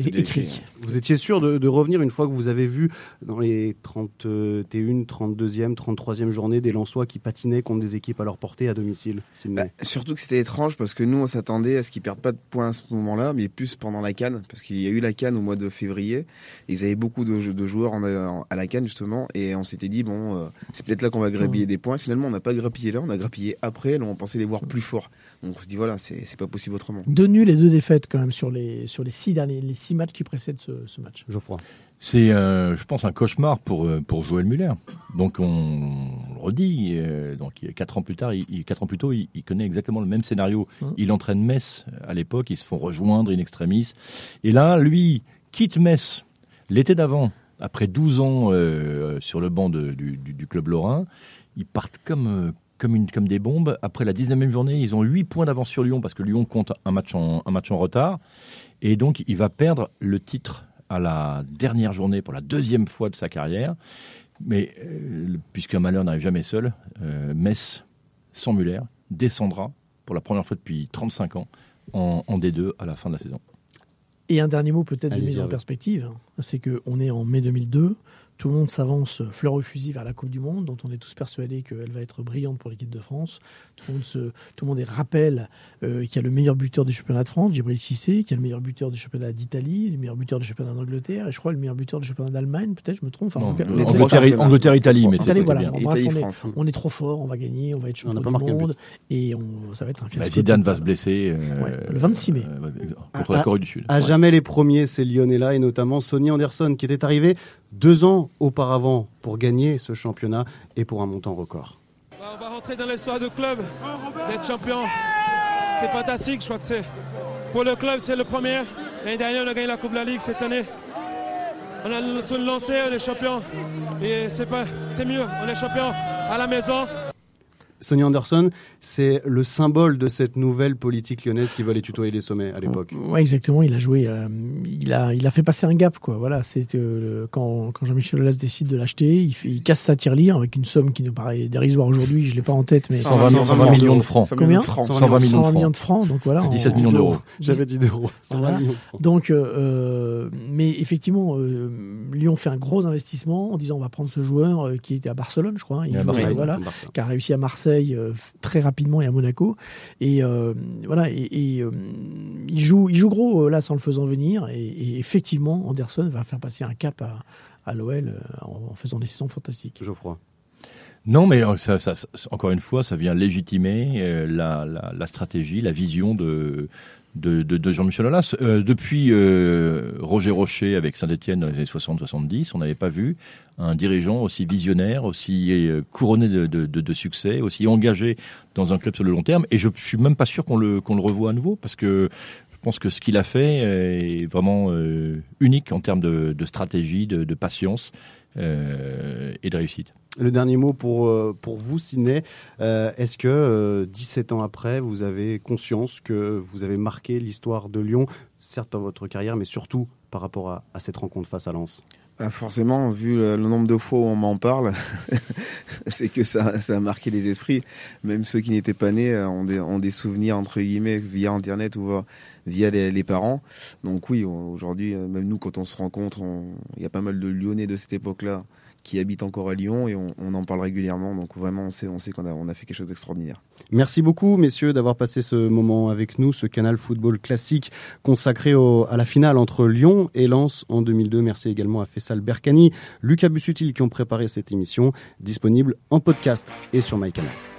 [0.00, 0.62] écrit.
[0.80, 2.90] Vous étiez sûr de, de revenir une fois que vous avez vu
[3.22, 4.62] dans les 31,
[5.02, 9.20] 32e, 33e journées des Lensois qui patinaient contre des équipes à leur portée à domicile
[9.46, 12.32] Bah, surtout que c'était étrange parce que nous on s'attendait à ce qu'ils perdent pas
[12.32, 15.00] de points à ce moment-là, mais plus pendant la Cannes, parce qu'il y a eu
[15.00, 16.26] la Cannes au mois de février.
[16.68, 19.88] Ils avaient beaucoup de, de joueurs en- en- à la Cannes justement, et on s'était
[19.88, 21.68] dit bon, euh, c'est peut-être là qu'on va grappiller Mm.
[21.68, 21.98] des points.
[21.98, 23.98] Finalement, on n'a pas grappillé là, on a grappillé après.
[23.98, 25.10] Là, on pensait les voir plus forts.
[25.42, 27.02] Donc on se dit voilà, c'est c'est pas possible autrement.
[27.06, 29.94] Deux nuls et deux défaites quand même sur les, sur les, six, derniers, les six
[29.94, 31.24] matchs qui précèdent ce, ce match.
[31.28, 31.58] Geoffroy.
[31.98, 34.72] C'est, euh, je pense, un cauchemar pour, euh, pour Joël Muller.
[35.16, 36.90] Donc, on, on le redit.
[36.98, 39.64] euh, donc, quatre ans plus tard, il, il- quatre ans plus tôt, il, il connaît
[39.64, 40.68] exactement le même scénario.
[40.82, 40.86] Mmh.
[40.98, 42.50] Il entraîne Metz à l'époque.
[42.50, 43.92] Ils se font rejoindre in extremis.
[44.44, 45.22] Et là, lui
[45.52, 46.26] quitte Metz
[46.68, 51.06] l'été d'avant, après 12 ans euh, sur le banc de- du, du- du club lorrain.
[51.56, 53.78] Ils partent comme, euh, comme, une, comme des bombes.
[53.82, 56.72] Après la 19e journée, ils ont 8 points d'avance sur Lyon parce que Lyon compte
[56.84, 58.18] un match en, un match en retard.
[58.82, 63.10] Et donc, il va perdre le titre à la dernière journée pour la deuxième fois
[63.10, 63.74] de sa carrière.
[64.44, 67.84] Mais euh, puisqu'un malheur n'arrive jamais seul, euh, Metz,
[68.32, 69.72] sans Muller, descendra
[70.04, 71.48] pour la première fois depuis 35 ans
[71.92, 73.40] en, en D2 à la fin de la saison.
[74.28, 76.16] Et un dernier mot peut-être de mise en perspective, hein.
[76.40, 77.96] c'est qu'on est en mai 2002,
[78.38, 80.98] tout le monde s'avance fleur au fusil vers la Coupe du Monde, dont on est
[80.98, 83.40] tous persuadés qu'elle va être brillante pour l'équipe de France.
[83.76, 84.18] Tout le monde, se,
[84.56, 85.48] tout le monde est rappelle
[85.82, 88.34] euh, qu'il y a le meilleur buteur du championnat de France, Djibril Cissé, qu'il y
[88.34, 91.38] a le meilleur buteur du championnat d'Italie, le meilleur buteur du championnat d'Angleterre, et je
[91.38, 93.28] crois le meilleur buteur du championnat d'Allemagne, peut-être, je me trompe.
[93.28, 94.44] Enfin, en Non, tout cas, le- on est très Angleterre- fort.
[94.46, 95.70] Angleterre, Italie, mais c'est voilà.
[95.72, 98.44] on, on est trop fort, on va gagner, on va être On n'a champion pas
[98.44, 98.76] du monde,
[99.10, 100.24] et on, ça va être un fiasco.
[100.28, 102.42] Bah, Zidane va se blesser euh, Ouais, le 26 mai.
[102.46, 102.70] euh,
[103.12, 103.84] contre la Corée du Sud.
[103.88, 104.02] À Ouais.
[104.02, 107.36] jamais les premiers, ces Lyonnais-là, et notamment Sonny Anderson, qui était arrivé
[107.72, 110.44] deux ans auparavant pour gagner ce championnat
[110.76, 111.78] et pour un montant record.
[112.20, 113.58] On va rentrer dans l'histoire du club,
[114.28, 114.78] d'être champion.
[115.80, 116.84] C'est fantastique, je crois que c'est.
[117.52, 118.60] Pour le club, c'est le premier.
[119.04, 120.64] L'année dernière, on a gagné la Coupe de la Ligue cette année.
[121.84, 123.42] On a lancé, on est champion.
[124.02, 125.92] Et c'est pas, c'est mieux, on est champion
[126.30, 126.86] à la maison.
[127.80, 128.50] Sonny Anderson,
[128.80, 132.60] c'est le symbole de cette nouvelle politique lyonnaise qui veut aller tutoyer les sommets à
[132.60, 132.92] l'époque.
[133.08, 133.62] Ouais, exactement.
[133.62, 134.28] Il a joué, euh,
[134.64, 136.16] il a, il a fait passer un gap, quoi.
[136.16, 139.96] Voilà, c'est euh, quand, quand Jean-Michel Aulas décide de l'acheter, il, fait- il casse sa
[139.96, 142.24] tirelire avec une somme qui nous paraît dérisoire aujourd'hui.
[142.24, 144.28] Je l'ai pas en tête, mais 120 millions- 120 millions de francs.
[144.36, 145.54] Combien 120 millions de francs.
[145.54, 146.08] millions de francs.
[146.08, 147.16] Donc voilà, 17 en- millions d'euros.
[147.40, 148.10] J'avais dit d'euros.
[148.22, 148.58] 120 Voilà.
[148.58, 149.00] millions de francs.
[149.02, 151.70] Donc, euh, mais effectivement, euh,
[152.12, 155.08] Lyon fait un gros investissement en disant on va prendre ce joueur euh, qui était
[155.10, 155.82] à Barcelone, je crois.
[155.82, 155.86] hein.
[155.86, 156.86] Il il à joue, Barcelone, voilà, Barça.
[156.92, 159.56] qui a réussi à Marseille euh, très rapidement et à Monaco.
[160.00, 160.54] Et euh,
[160.86, 161.70] voilà, et, et, euh,
[162.48, 164.48] il joue, il joue gros euh, là sans le faisant venir.
[164.48, 167.20] Et, et effectivement, Anderson va faire passer un cap à,
[167.64, 169.78] à l'OL euh, en, en faisant des saisons fantastiques.
[169.82, 170.18] Geoffroy.
[171.06, 175.60] Non, mais ça, ça- ça- encore une fois, ça vient légitimer la, la- la stratégie,
[175.60, 176.68] la vision de,
[177.16, 178.34] de, de- de Jean-Michel Aulas.
[178.40, 183.16] Euh, depuis euh, Roger Rocher avec Saint-Etienne dans les années 60-70, on n'avait pas vu
[183.58, 188.16] un dirigeant aussi visionnaire, aussi euh, couronné de, de- de- succès, aussi engagé
[188.54, 189.46] dans un club sur le long terme.
[189.50, 192.08] Et je, suis même pas sûr qu'on le, qu'on le revoie à nouveau, parce que
[192.52, 193.58] je pense que ce qu'il a fait
[194.22, 197.92] est vraiment euh, unique en termes de, de stratégie, de, de patience
[198.36, 199.94] et de réussite.
[200.18, 202.22] Le dernier mot pour, euh, pour vous, Sidney.
[202.60, 207.68] Euh, Est-ce que euh, 17 ans après, vous avez conscience que vous avez marqué l'histoire
[207.68, 208.06] de Lyon,
[208.38, 211.82] certes par votre carrière, mais surtout par rapport à cette rencontre face à Lens?
[212.18, 214.72] Ah, forcément, vu le, nombre de fois où on m'en parle,
[215.86, 217.60] c'est que ça, ça a marqué les esprits.
[218.04, 221.32] Même ceux qui n'étaient pas nés euh, ont des, ont des souvenirs, entre guillemets, via
[221.32, 221.90] Internet ou
[222.46, 223.42] via les, les parents.
[223.84, 227.02] Donc oui, aujourd'hui, euh, même nous, quand on se rencontre, on- il y a pas
[227.02, 228.44] mal de Lyonnais de cette époque-là
[228.86, 231.12] qui habitent encore à Lyon et on, en parle régulièrement.
[231.16, 233.42] Donc vraiment, on sait, on sait qu'on a, fait quelque chose d'extraordinaire.
[233.72, 237.72] Merci beaucoup, messieurs, d'avoir passé ce moment avec nous, ce canal football classique
[238.04, 241.20] consacré à la finale entre Lyon et Lens en 2002.
[241.20, 242.70] Merci également à Fessal Berkani,
[243.02, 247.55] Lucas Bussutil qui ont préparé cette émission, disponible en podcast et sur MyCanal.